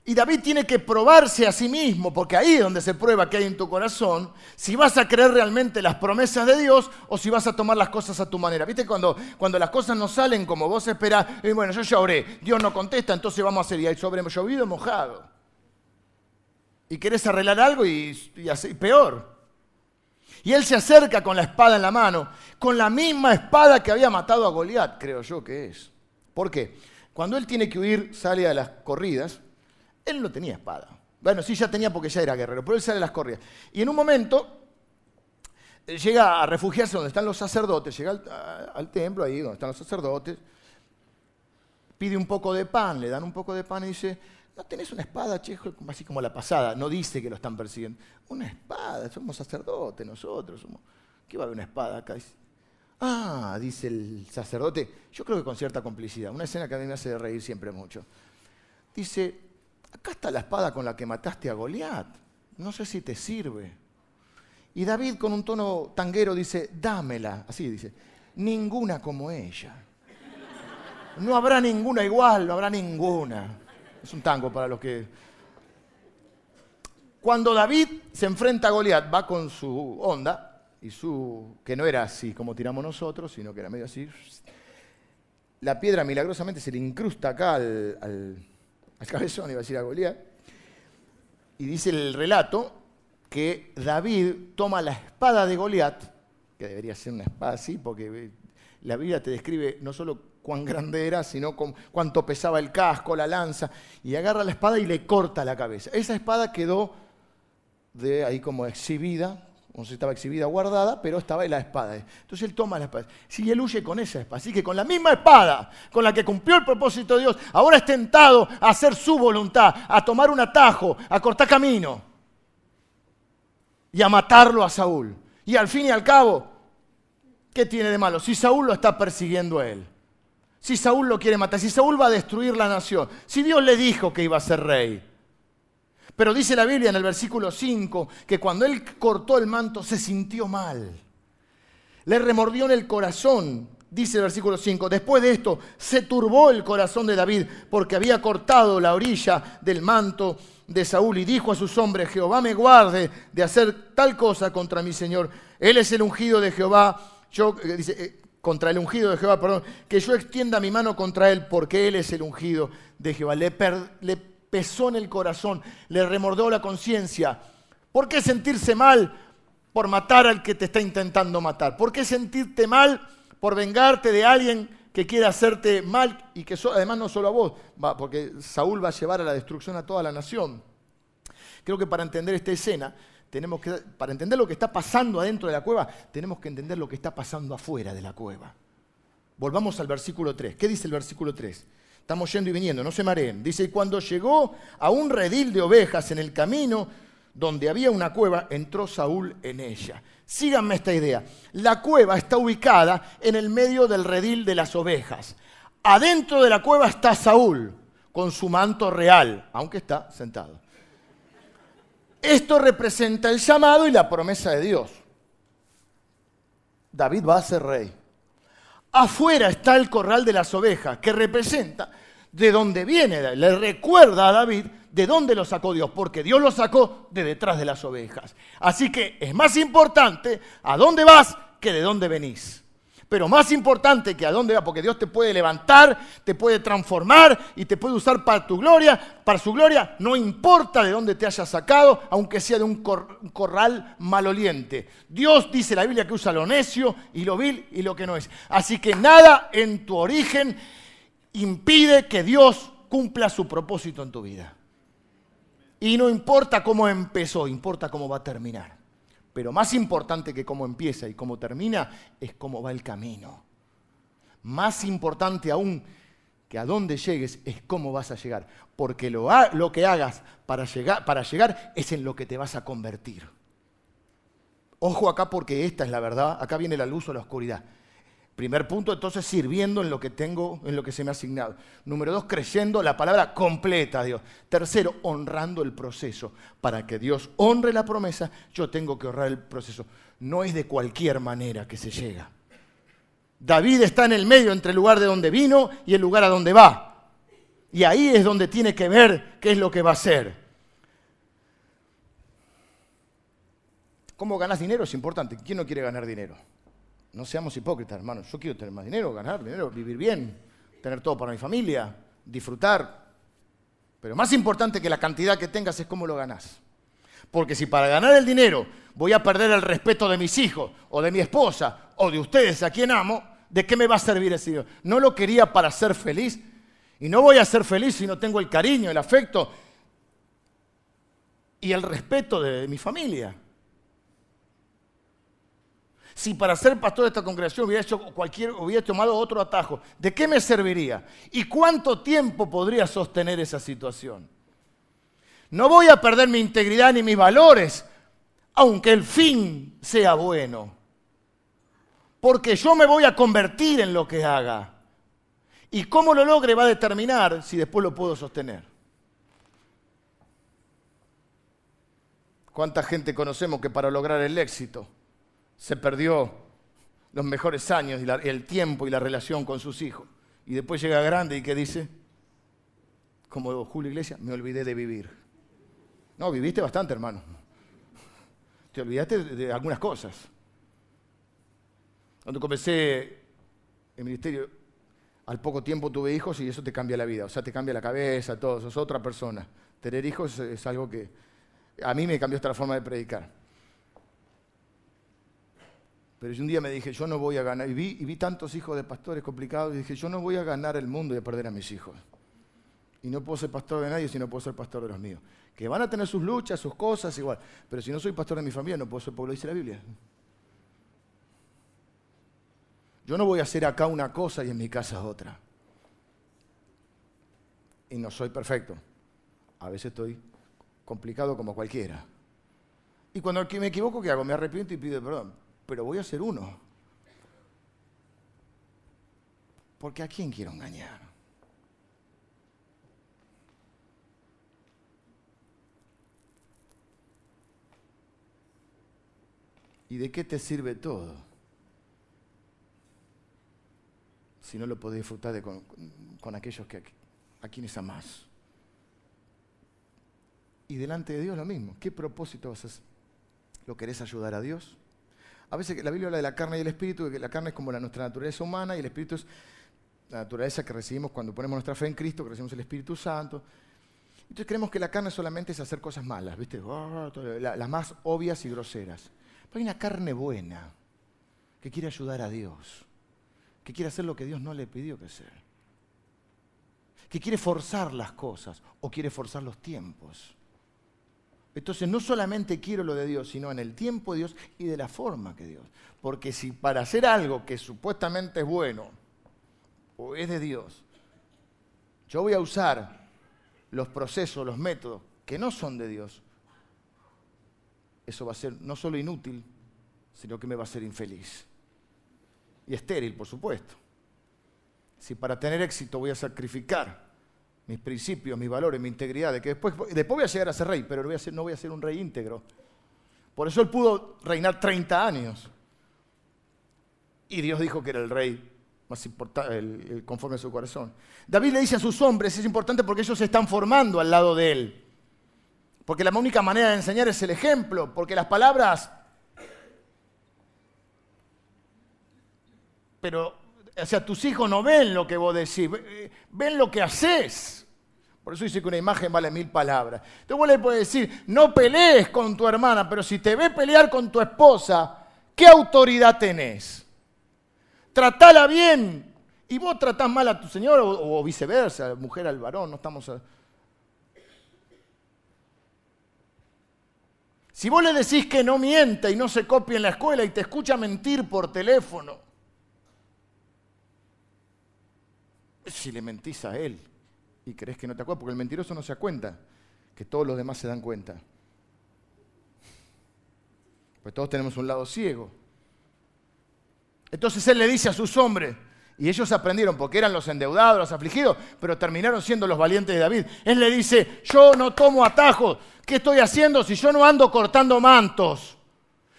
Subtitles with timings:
[0.07, 3.38] Y David tiene que probarse a sí mismo, porque ahí es donde se prueba que
[3.38, 7.31] hay en tu corazón, si vas a creer realmente las promesas de Dios o si
[7.31, 8.67] vas a tomar las cosas a tu manera.
[8.67, 11.27] ¿Viste cuando, cuando las cosas no salen como vos esperás?
[11.43, 14.23] Y bueno, yo ya oré, Dios no contesta, entonces vamos a hacer, y hay sobre
[14.23, 15.27] llovido mojado.
[16.90, 19.35] Y querés arreglar algo y, y peor.
[20.43, 23.90] Y él se acerca con la espada en la mano, con la misma espada que
[23.90, 25.90] había matado a Goliat, creo yo que es.
[26.35, 26.77] ¿Por qué?
[27.14, 29.40] Cuando él tiene que huir, sale a las corridas,
[30.05, 30.88] él no tenía espada.
[31.21, 33.40] Bueno, sí, ya tenía porque ya era guerrero, pero él sale a las corridas.
[33.73, 34.64] Y en un momento
[35.87, 38.11] eh, llega a refugiarse donde están los sacerdotes, llega
[38.75, 40.37] al, templo, ahí donde están los sacerdotes,
[41.97, 44.19] pide un poco de pan, le dan un poco de pan y dice,
[44.57, 45.73] ¿no tenés una espada, chejo?
[45.88, 47.99] Así como la pasada, no dice que lo están persiguiendo.
[48.29, 50.81] Una espada, somos sacerdotes nosotros, somos...
[51.27, 52.17] ¿qué va a haber una espada acá?
[53.01, 56.87] ah, dice el sacerdote, yo creo que con cierta complicidad, una escena que a mí
[56.87, 58.05] me hace reír siempre mucho.
[58.95, 59.38] Dice,
[59.95, 62.07] acá está la espada con la que mataste a Goliat,
[62.59, 63.73] no sé si te sirve.
[64.75, 67.93] Y David con un tono tanguero dice, dámela, así dice,
[68.37, 69.77] ninguna como ella.
[71.19, 73.59] No habrá ninguna igual, no habrá ninguna.
[74.03, 75.07] Es un tango para los que...
[77.21, 82.03] Cuando David se enfrenta a Goliat, va con su onda, y su, que no era
[82.03, 84.09] así como tiramos nosotros, sino que era medio así.
[85.61, 88.37] La piedra milagrosamente se le incrusta acá al al
[89.07, 90.17] cabezón, iba a decir a Goliat.
[91.59, 92.73] Y dice el relato
[93.29, 96.05] que David toma la espada de Goliat,
[96.59, 98.31] que debería ser una espada así, porque
[98.83, 103.27] la Biblia te describe no solo cuán grande era, sino cuánto pesaba el casco, la
[103.27, 103.71] lanza,
[104.03, 105.90] y agarra la espada y le corta la cabeza.
[105.93, 106.95] Esa espada quedó
[107.93, 111.97] de ahí como exhibida como si estaba exhibida, guardada, pero estaba en la espada.
[111.97, 113.09] Entonces él toma la espada.
[113.27, 114.37] Si él huye con esa espada.
[114.37, 117.79] Así que con la misma espada con la que cumplió el propósito de Dios, ahora
[117.79, 122.01] es tentado a hacer su voluntad, a tomar un atajo, a cortar camino
[123.91, 125.17] y a matarlo a Saúl.
[125.45, 126.47] Y al fin y al cabo,
[127.53, 128.21] ¿qué tiene de malo?
[128.21, 129.85] Si Saúl lo está persiguiendo a él,
[130.61, 133.77] si Saúl lo quiere matar, si Saúl va a destruir la nación, si Dios le
[133.77, 135.13] dijo que iba a ser rey.
[136.16, 139.98] Pero dice la Biblia en el versículo 5 que cuando él cortó el manto se
[139.98, 141.00] sintió mal.
[142.05, 144.88] Le remordió en el corazón, dice el versículo 5.
[144.88, 149.83] Después de esto se turbó el corazón de David porque había cortado la orilla del
[149.83, 154.53] manto de Saúl y dijo a sus hombres, Jehová me guarde de hacer tal cosa
[154.53, 155.31] contra mi Señor.
[155.59, 157.11] Él es el ungido de Jehová.
[157.33, 161.33] Yo, eh, eh, contra el ungido de Jehová, perdón, que yo extienda mi mano contra
[161.33, 163.35] él porque él es el ungido de Jehová.
[163.35, 163.53] Le,
[164.03, 167.40] le pesó en el corazón, le remordió la conciencia.
[167.90, 169.12] ¿Por qué sentirse mal
[169.73, 171.77] por matar al que te está intentando matar?
[171.77, 173.01] ¿Por qué sentirte mal
[173.40, 177.53] por vengarte de alguien que quiere hacerte mal y que además no solo a vos,
[177.99, 180.62] porque Saúl va a llevar a la destrucción a toda la nación?
[181.64, 182.95] Creo que para entender esta escena,
[183.31, 186.79] tenemos que, para entender lo que está pasando adentro de la cueva, tenemos que entender
[186.79, 188.55] lo que está pasando afuera de la cueva.
[189.37, 190.55] Volvamos al versículo 3.
[190.55, 191.67] ¿Qué dice el versículo 3?
[192.05, 193.43] Estamos yendo y viniendo, no se mareen.
[193.43, 196.87] Dice, y cuando llegó a un redil de ovejas en el camino
[197.33, 200.03] donde había una cueva, entró Saúl en ella.
[200.27, 201.25] Síganme esta idea.
[201.53, 205.35] La cueva está ubicada en el medio del redil de las ovejas.
[205.83, 207.75] Adentro de la cueva está Saúl
[208.12, 210.61] con su manto real, aunque está sentado.
[212.21, 214.90] Esto representa el llamado y la promesa de Dios.
[216.93, 218.04] David va a ser rey.
[218.95, 221.91] Afuera está el corral de las ovejas, que representa
[222.31, 223.37] de dónde viene.
[223.37, 227.59] Le recuerda a David de dónde lo sacó Dios, porque Dios lo sacó de detrás
[227.59, 228.35] de las ovejas.
[228.61, 232.63] Así que es más importante a dónde vas que de dónde venís.
[233.14, 237.38] Pero más importante que a dónde va, porque Dios te puede levantar, te puede transformar
[237.55, 241.24] y te puede usar para tu gloria, para su gloria, no importa de dónde te
[241.24, 244.88] haya sacado, aunque sea de un, corral maloliente.
[245.09, 248.16] Dios dice la Biblia que usa lo necio y lo vil y lo que no
[248.16, 248.29] es.
[248.48, 250.57] Así que nada en tu origen
[251.35, 254.55] impide que Dios cumpla su propósito en tu vida.
[255.79, 258.77] Y no importa cómo empezó, importa cómo va a terminar.
[259.35, 263.44] Pero más importante que cómo empieza y cómo termina es cómo va el camino.
[264.44, 265.83] Más importante aún
[266.49, 268.47] que a dónde llegues es cómo vas a llegar.
[268.77, 272.55] Porque lo, lo que hagas para llegar, para llegar es en lo que te vas
[272.55, 273.29] a convertir.
[274.79, 276.38] Ojo acá porque esta es la verdad.
[276.40, 277.64] Acá viene la luz o la oscuridad.
[278.37, 281.55] Primer punto, entonces, sirviendo en lo que tengo, en lo que se me ha asignado.
[281.85, 284.23] Número dos, creyendo la palabra completa a Dios.
[284.49, 286.33] Tercero, honrando el proceso.
[286.61, 289.87] Para que Dios honre la promesa, yo tengo que honrar el proceso.
[290.18, 292.29] No es de cualquier manera que se llega.
[293.38, 296.29] David está en el medio entre el lugar de donde vino y el lugar a
[296.29, 297.11] donde va.
[297.70, 300.35] Y ahí es donde tiene que ver qué es lo que va a hacer.
[304.16, 304.83] ¿Cómo ganas dinero?
[304.85, 305.37] Es importante.
[305.44, 306.37] ¿Quién no quiere ganar dinero?
[307.14, 308.31] No seamos hipócritas, hermanos.
[308.31, 310.37] Yo quiero tener más dinero, ganar dinero, vivir bien,
[310.83, 313.05] tener todo para mi familia, disfrutar.
[314.00, 316.59] Pero más importante que la cantidad que tengas es cómo lo ganas.
[317.31, 321.00] Porque si para ganar el dinero voy a perder el respeto de mis hijos, o
[321.00, 324.33] de mi esposa, o de ustedes a quien amo, ¿de qué me va a servir
[324.33, 324.68] ese dinero?
[324.83, 326.40] No lo quería para ser feliz.
[326.98, 329.53] Y no voy a ser feliz si no tengo el cariño, el afecto
[331.61, 333.35] y el respeto de mi familia.
[336.14, 340.14] Si para ser pastor de esta congregación hubiera, hecho cualquier, hubiera tomado otro atajo, ¿de
[340.14, 341.05] qué me serviría?
[341.33, 344.29] ¿Y cuánto tiempo podría sostener esa situación?
[345.50, 347.85] No voy a perder mi integridad ni mis valores,
[348.55, 350.72] aunque el fin sea bueno.
[352.20, 354.72] Porque yo me voy a convertir en lo que haga.
[355.72, 358.62] Y cómo lo logre va a determinar si después lo puedo sostener.
[362.53, 364.87] ¿Cuánta gente conocemos que para lograr el éxito
[365.57, 366.33] se perdió
[367.12, 370.09] los mejores años y el tiempo y la relación con sus hijos.
[370.47, 371.88] Y después llega grande y ¿qué dice?
[373.29, 375.11] Como Julio Iglesias, me olvidé de vivir.
[376.19, 377.23] No, viviste bastante, hermano.
[378.73, 380.29] Te olvidaste de, algunas cosas.
[382.23, 383.19] Cuando comencé
[383.97, 384.51] el ministerio,
[385.27, 387.25] al poco tiempo tuve hijos y eso te cambia la vida.
[387.25, 388.61] O sea, te cambia la cabeza, todo.
[388.61, 389.47] Sos otra persona.
[389.81, 391.09] Tener hijos es algo que
[391.83, 393.44] a mí me cambió hasta la forma de predicar.
[396.25, 398.55] Pero un día me dije, yo no voy a ganar, y vi, y vi tantos
[398.55, 401.21] hijos de pastores complicados, y dije, yo no voy a ganar el mundo y a
[401.21, 401.95] perder a mis hijos.
[403.03, 405.21] Y no puedo ser pastor de nadie si no puedo ser pastor de los míos.
[405.55, 407.39] Que van a tener sus luchas, sus cosas, igual.
[407.69, 409.83] Pero si no soy pastor de mi familia, no puedo ser pueblo, dice la Biblia.
[413.05, 415.39] Yo no voy a hacer acá una cosa y en mi casa otra.
[417.91, 418.75] Y no soy perfecto.
[419.59, 420.19] A veces estoy
[420.87, 422.03] complicado como cualquiera.
[423.13, 424.25] Y cuando me equivoco, ¿qué hago?
[424.25, 426.59] Me arrepiento y pido perdón pero voy a ser uno.
[429.79, 431.00] Porque ¿a quién quiero engañar?
[439.88, 441.14] ¿Y de qué te sirve todo?
[444.40, 446.83] Si no lo podés disfrutar con, aquellos que,
[447.40, 448.27] a quienes amás.
[450.66, 451.77] Y delante de Dios lo mismo.
[451.79, 452.83] ¿Qué propósito vas a hacer?
[453.66, 454.77] ¿Lo querés ayudar a Dios?
[455.55, 457.55] A veces la Biblia habla de la carne y el espíritu, que la carne es
[457.55, 459.25] como la, nuestra naturaleza humana y el espíritu es
[460.11, 463.40] la naturaleza que recibimos cuando ponemos nuestra fe en Cristo, que recibimos el Espíritu Santo.
[464.23, 466.61] Entonces creemos que la carne solamente es hacer cosas malas, ¿viste?
[466.67, 467.09] Ah,
[467.40, 469.12] las más obvias y groseras.
[469.49, 470.73] Pero hay una carne buena
[471.61, 472.85] que quiere ayudar a Dios,
[473.62, 475.33] que quiere hacer lo que Dios no le pidió que hacer,
[477.09, 480.34] que quiere forzar las cosas o quiere forzar los tiempos.
[481.55, 484.77] Entonces no solamente quiero lo de Dios, sino en el tiempo de Dios y de
[484.77, 485.62] la forma que Dios.
[486.01, 488.90] Porque si para hacer algo que supuestamente es bueno
[489.97, 490.83] o es de Dios,
[492.09, 493.09] yo voy a usar
[493.71, 496.23] los procesos, los métodos que no son de Dios,
[498.07, 499.42] eso va a ser no solo inútil,
[500.13, 501.46] sino que me va a ser infeliz.
[502.67, 503.75] Y estéril, por supuesto.
[504.98, 507.04] Si para tener éxito voy a sacrificar
[507.67, 510.69] mis principios, mis valores, mi integridad, de que después, después voy a llegar a ser
[510.69, 512.42] rey, pero no voy a ser, un rey íntegro.
[513.35, 515.50] Por eso él pudo reinar 30 años.
[517.29, 518.52] Y Dios dijo que era el rey
[518.88, 520.92] más importante, conforme a su corazón.
[521.27, 524.35] David le dice a sus hombres, es importante porque ellos se están formando al lado
[524.35, 524.85] de él.
[525.85, 528.90] Porque la única manera de enseñar es el ejemplo, porque las palabras
[533.04, 533.35] pero,
[533.77, 537.66] o sea, tus hijos no ven lo que vos decís, eh, ven lo que haces.
[538.22, 540.00] Por eso dice que una imagen vale mil palabras.
[540.22, 543.90] Entonces vos le puedes decir, no pelees con tu hermana, pero si te ve pelear
[543.90, 546.87] con tu esposa, ¿qué autoridad tenés?
[547.92, 549.12] Tratala bien.
[549.46, 553.10] Y vos tratás mal a tu señor o, viceversa, mujer al varón, no estamos...
[557.52, 560.31] Si vos le decís que no mienta y no se copie en la escuela y
[560.31, 562.23] te escucha mentir por teléfono,
[565.67, 566.81] si le mentís a él
[567.46, 569.38] y crees que no te acuerdas, porque el mentiroso no se da cuenta,
[569.94, 571.21] que todos los demás se dan cuenta.
[574.02, 575.31] Pues todos tenemos un lado ciego.
[577.10, 578.56] Entonces él le dice a sus hombres,
[578.96, 583.00] y ellos aprendieron porque eran los endeudados, los afligidos, pero terminaron siendo los valientes de
[583.00, 583.27] David.
[583.44, 585.58] Él le dice, yo no tomo atajos.
[585.85, 588.56] ¿Qué estoy haciendo si yo no ando cortando mantos?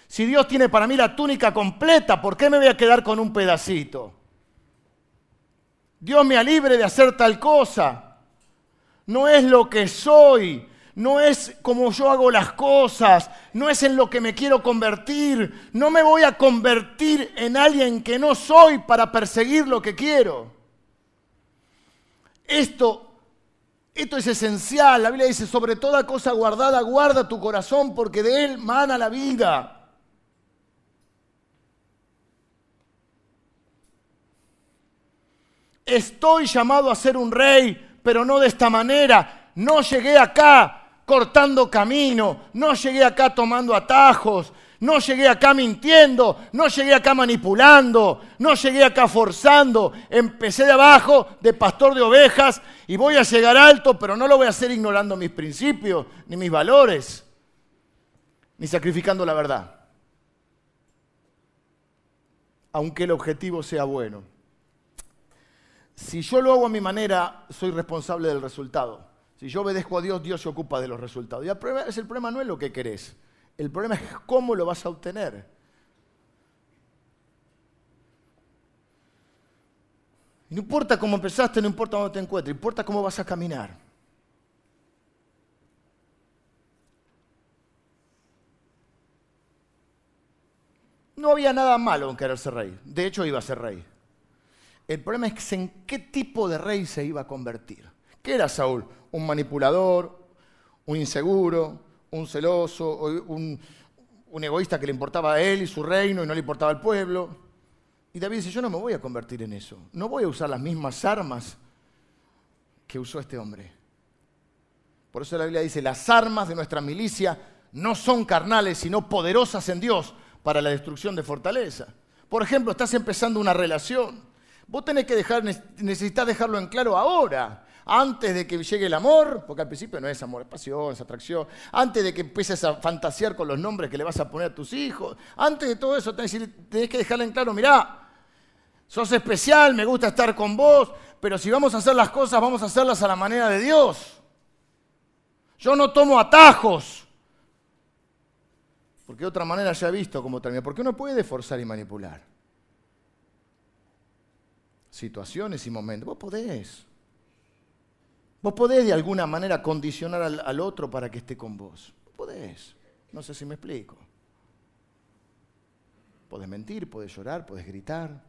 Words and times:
Si 0.07 0.25
Dios 0.25 0.47
tiene 0.47 0.69
para 0.69 0.87
mí 0.87 0.95
la 0.95 1.15
túnica 1.15 1.53
completa, 1.53 2.21
¿por 2.21 2.37
qué 2.37 2.49
me 2.49 2.57
voy 2.57 2.67
a 2.67 2.77
quedar 2.77 3.03
con 3.03 3.19
un 3.19 3.33
pedacito? 3.33 4.13
Dios 6.05 6.23
me 6.23 6.41
libre 6.43 6.77
de 6.77 6.83
hacer 6.83 7.17
tal 7.17 7.39
cosa. 7.39 8.17
No 9.07 9.27
es 9.27 9.43
lo 9.43 9.67
que 9.67 9.87
soy, 9.87 10.63
no 10.93 11.19
es 11.19 11.55
como 11.63 11.91
yo 11.91 12.11
hago 12.11 12.29
las 12.29 12.51
cosas, 12.51 13.31
no 13.53 13.71
es 13.71 13.81
en 13.81 13.95
lo 13.95 14.07
que 14.07 14.21
me 14.21 14.35
quiero 14.35 14.61
convertir. 14.61 15.71
No 15.73 15.89
me 15.89 16.03
voy 16.03 16.21
a 16.21 16.37
convertir 16.37 17.33
en 17.35 17.57
alguien 17.57 18.03
que 18.03 18.19
no 18.19 18.35
soy 18.35 18.77
para 18.77 19.11
perseguir 19.11 19.67
lo 19.67 19.81
que 19.81 19.95
quiero. 19.95 20.53
Esto, 22.45 23.11
esto 23.95 24.17
es 24.17 24.27
esencial. 24.27 25.01
La 25.01 25.09
Biblia 25.09 25.25
dice, 25.25 25.47
sobre 25.47 25.75
toda 25.75 26.05
cosa 26.05 26.33
guardada, 26.33 26.81
guarda 26.81 27.27
tu 27.27 27.39
corazón 27.39 27.95
porque 27.95 28.21
de 28.21 28.45
él 28.45 28.57
mana 28.59 28.95
la 28.95 29.09
vida. 29.09 29.74
Estoy 35.85 36.47
llamado 36.47 36.89
a 36.89 36.95
ser 36.95 37.15
un 37.15 37.31
rey, 37.31 37.97
pero 38.01 38.25
no 38.25 38.39
de 38.39 38.47
esta 38.47 38.69
manera. 38.71 39.51
No 39.55 39.81
llegué 39.81 40.17
acá 40.17 40.81
cortando 41.05 41.69
camino, 41.69 42.45
no 42.53 42.73
llegué 42.73 43.03
acá 43.03 43.35
tomando 43.35 43.75
atajos, 43.75 44.51
no 44.79 44.97
llegué 44.97 45.27
acá 45.27 45.53
mintiendo, 45.53 46.39
no 46.53 46.67
llegué 46.67 46.95
acá 46.95 47.13
manipulando, 47.13 48.21
no 48.39 48.55
llegué 48.55 48.83
acá 48.83 49.07
forzando. 49.07 49.93
Empecé 50.09 50.65
de 50.65 50.71
abajo, 50.71 51.27
de 51.39 51.53
pastor 51.53 51.93
de 51.93 52.01
ovejas, 52.01 52.61
y 52.87 52.97
voy 52.97 53.15
a 53.15 53.21
llegar 53.21 53.55
alto, 53.55 53.99
pero 53.99 54.17
no 54.17 54.27
lo 54.27 54.37
voy 54.37 54.47
a 54.47 54.49
hacer 54.49 54.71
ignorando 54.71 55.15
mis 55.15 55.29
principios, 55.29 56.07
ni 56.27 56.35
mis 56.35 56.49
valores, 56.49 57.23
ni 58.57 58.65
sacrificando 58.65 59.23
la 59.23 59.35
verdad. 59.35 59.75
Aunque 62.71 63.03
el 63.03 63.11
objetivo 63.11 63.61
sea 63.61 63.83
bueno. 63.83 64.34
Si 65.95 66.21
yo 66.21 66.41
lo 66.41 66.53
hago 66.53 66.65
a 66.65 66.69
mi 66.69 66.81
manera, 66.81 67.45
soy 67.49 67.71
responsable 67.71 68.27
del 68.27 68.41
resultado. 68.41 69.07
Si 69.37 69.47
yo 69.49 69.61
obedezco 69.61 69.97
a 69.97 70.01
Dios, 70.01 70.21
Dios 70.21 70.41
se 70.41 70.49
ocupa 70.49 70.79
de 70.81 70.87
los 70.87 70.99
resultados. 70.99 71.45
Y 71.45 71.49
el 71.49 71.57
problema, 71.57 71.85
el 71.87 72.05
problema 72.05 72.31
no 72.31 72.41
es 72.41 72.47
lo 72.47 72.57
que 72.57 72.71
querés, 72.71 73.15
el 73.57 73.71
problema 73.71 73.95
es 73.95 74.01
cómo 74.25 74.55
lo 74.55 74.65
vas 74.65 74.85
a 74.85 74.89
obtener. 74.89 75.55
no 80.55 80.61
importa 80.61 80.97
cómo 80.97 81.15
empezaste, 81.15 81.61
no 81.61 81.67
importa 81.67 81.97
dónde 81.97 82.13
te 82.13 82.19
encuentres, 82.19 82.55
importa 82.55 82.83
cómo 82.83 83.03
vas 83.03 83.19
a 83.19 83.25
caminar. 83.25 83.77
No 91.17 91.31
había 91.31 91.51
nada 91.51 91.77
malo 91.77 92.09
en 92.09 92.15
querer 92.15 92.37
ser 92.37 92.53
rey. 92.53 92.79
De 92.85 93.05
hecho, 93.05 93.25
iba 93.25 93.39
a 93.39 93.41
ser 93.41 93.59
rey. 93.59 93.83
El 94.87 95.01
problema 95.01 95.27
es 95.27 95.53
en 95.53 95.85
qué 95.85 95.99
tipo 95.99 96.47
de 96.47 96.57
rey 96.57 96.85
se 96.85 97.03
iba 97.03 97.21
a 97.21 97.27
convertir. 97.27 97.89
¿Qué 98.21 98.35
era 98.35 98.47
Saúl? 98.47 98.85
Un 99.11 99.25
manipulador, 99.25 100.25
un 100.85 100.97
inseguro, 100.97 101.79
un 102.11 102.27
celoso, 102.27 102.95
un, 103.27 103.59
egoísta 104.41 104.79
que 104.79 104.85
le 104.85 104.91
importaba 104.91 105.33
a 105.33 105.41
él 105.41 105.63
y 105.63 105.67
su 105.67 105.81
reino 105.81 106.23
y 106.23 106.27
no 106.27 106.33
le 106.33 106.39
importaba 106.39 106.71
al 106.71 106.81
pueblo. 106.81 107.29
Y 108.13 108.19
David 108.19 108.37
dice, 108.37 108.51
yo 108.51 108.61
no 108.61 108.69
me 108.69 108.77
voy 108.77 108.93
a 108.93 109.01
convertir 109.01 109.41
en 109.41 109.53
eso. 109.53 109.77
No 109.93 110.07
voy 110.07 110.23
a 110.23 110.27
usar 110.27 110.49
las 110.49 110.59
mismas 110.59 111.03
armas 111.03 111.57
que 112.87 112.99
usó 112.99 113.19
este 113.19 113.37
hombre. 113.37 113.71
Por 115.11 115.23
eso 115.23 115.37
la 115.37 115.45
Biblia 115.45 115.61
dice, 115.61 115.81
las 115.81 116.09
armas 116.09 116.47
de 116.47 116.55
nuestra 116.55 116.81
milicia 116.81 117.37
no 117.71 117.95
son 117.95 118.23
carnales, 118.25 118.77
sino 118.77 119.09
poderosas 119.09 119.67
en 119.69 119.79
Dios 119.79 120.13
para 120.43 120.61
la 120.61 120.69
destrucción 120.69 121.15
de 121.15 121.23
fortaleza. 121.23 121.87
Por 122.29 122.43
ejemplo, 122.43 122.71
estás 122.71 122.93
empezando 122.93 123.39
una 123.39 123.53
relación. 123.53 124.21
Vos 124.67 124.83
tenés 124.83 125.05
que 125.05 125.15
dejar, 125.15 125.43
necesitas 125.43 126.25
dejarlo 126.25 126.57
en 126.57 126.67
claro 126.67 126.97
ahora 126.97 127.65
antes 127.85 128.33
de 128.33 128.47
que 128.47 128.61
llegue 128.63 128.87
el 128.87 128.93
amor, 128.93 129.43
porque 129.45 129.61
al 129.61 129.67
principio 129.67 130.01
no 130.01 130.07
es 130.07 130.21
amor, 130.23 130.41
es 130.41 130.47
pasión, 130.47 130.93
es 130.93 131.01
atracción, 131.01 131.47
antes 131.71 132.03
de 132.03 132.13
que 132.13 132.21
empieces 132.21 132.63
a 132.63 132.75
fantasear 132.75 133.35
con 133.35 133.47
los 133.47 133.59
nombres 133.59 133.91
que 133.91 133.97
le 133.97 134.03
vas 134.03 134.19
a 134.19 134.29
poner 134.29 134.51
a 134.51 134.55
tus 134.55 134.73
hijos, 134.73 135.15
antes 135.37 135.69
de 135.69 135.75
todo 135.75 135.95
eso 135.95 136.15
tenés, 136.15 136.31
que 136.89 136.97
dejarle 136.97 137.25
en 137.25 137.31
claro, 137.31 137.53
mirá, 137.53 138.09
sos 138.87 139.11
especial, 139.11 139.75
me 139.75 139.85
gusta 139.85 140.07
estar 140.07 140.35
con 140.35 140.57
vos, 140.57 140.91
pero 141.19 141.37
si 141.37 141.51
vamos 141.51 141.75
a 141.75 141.77
hacer 141.77 141.95
las 141.95 142.09
cosas, 142.09 142.41
vamos 142.41 142.61
a 142.63 142.65
hacerlas 142.65 143.01
a 143.03 143.07
la 143.07 143.15
manera 143.15 143.49
de 143.49 143.59
Dios. 143.59 144.19
Yo 145.59 145.75
no 145.75 145.91
tomo 145.93 146.19
atajos. 146.19 147.07
Porque 149.05 149.21
de 149.21 149.27
otra 149.27 149.45
manera 149.45 149.71
ya 149.71 149.87
he 149.87 149.91
visto 149.91 150.21
cómo 150.21 150.41
termina. 150.41 150.61
Porque 150.61 150.81
uno 150.81 150.95
puede 150.95 151.23
forzar 151.23 151.59
y 151.59 151.65
manipular. 151.65 152.21
Situaciones 154.95 155.67
y 155.67 155.69
momentos. 155.69 156.07
Vos 156.07 156.17
podés. 156.17 156.85
Vos 158.41 158.53
podés 158.53 158.85
de 158.85 158.93
alguna 158.93 159.27
manera 159.27 159.61
condicionar 159.61 160.21
al, 160.21 160.59
otro 160.61 160.89
para 160.89 161.11
que 161.11 161.17
esté 161.17 161.35
con 161.35 161.57
vos. 161.57 161.93
Podés. 162.15 162.77
No 163.11 163.21
sé 163.21 163.33
si 163.33 163.45
me 163.45 163.55
explico. 163.55 163.97
Podés 166.29 166.47
mentir, 166.47 166.89
podés 166.89 167.13
llorar, 167.13 167.45
podés 167.45 167.67
gritar. 167.67 168.23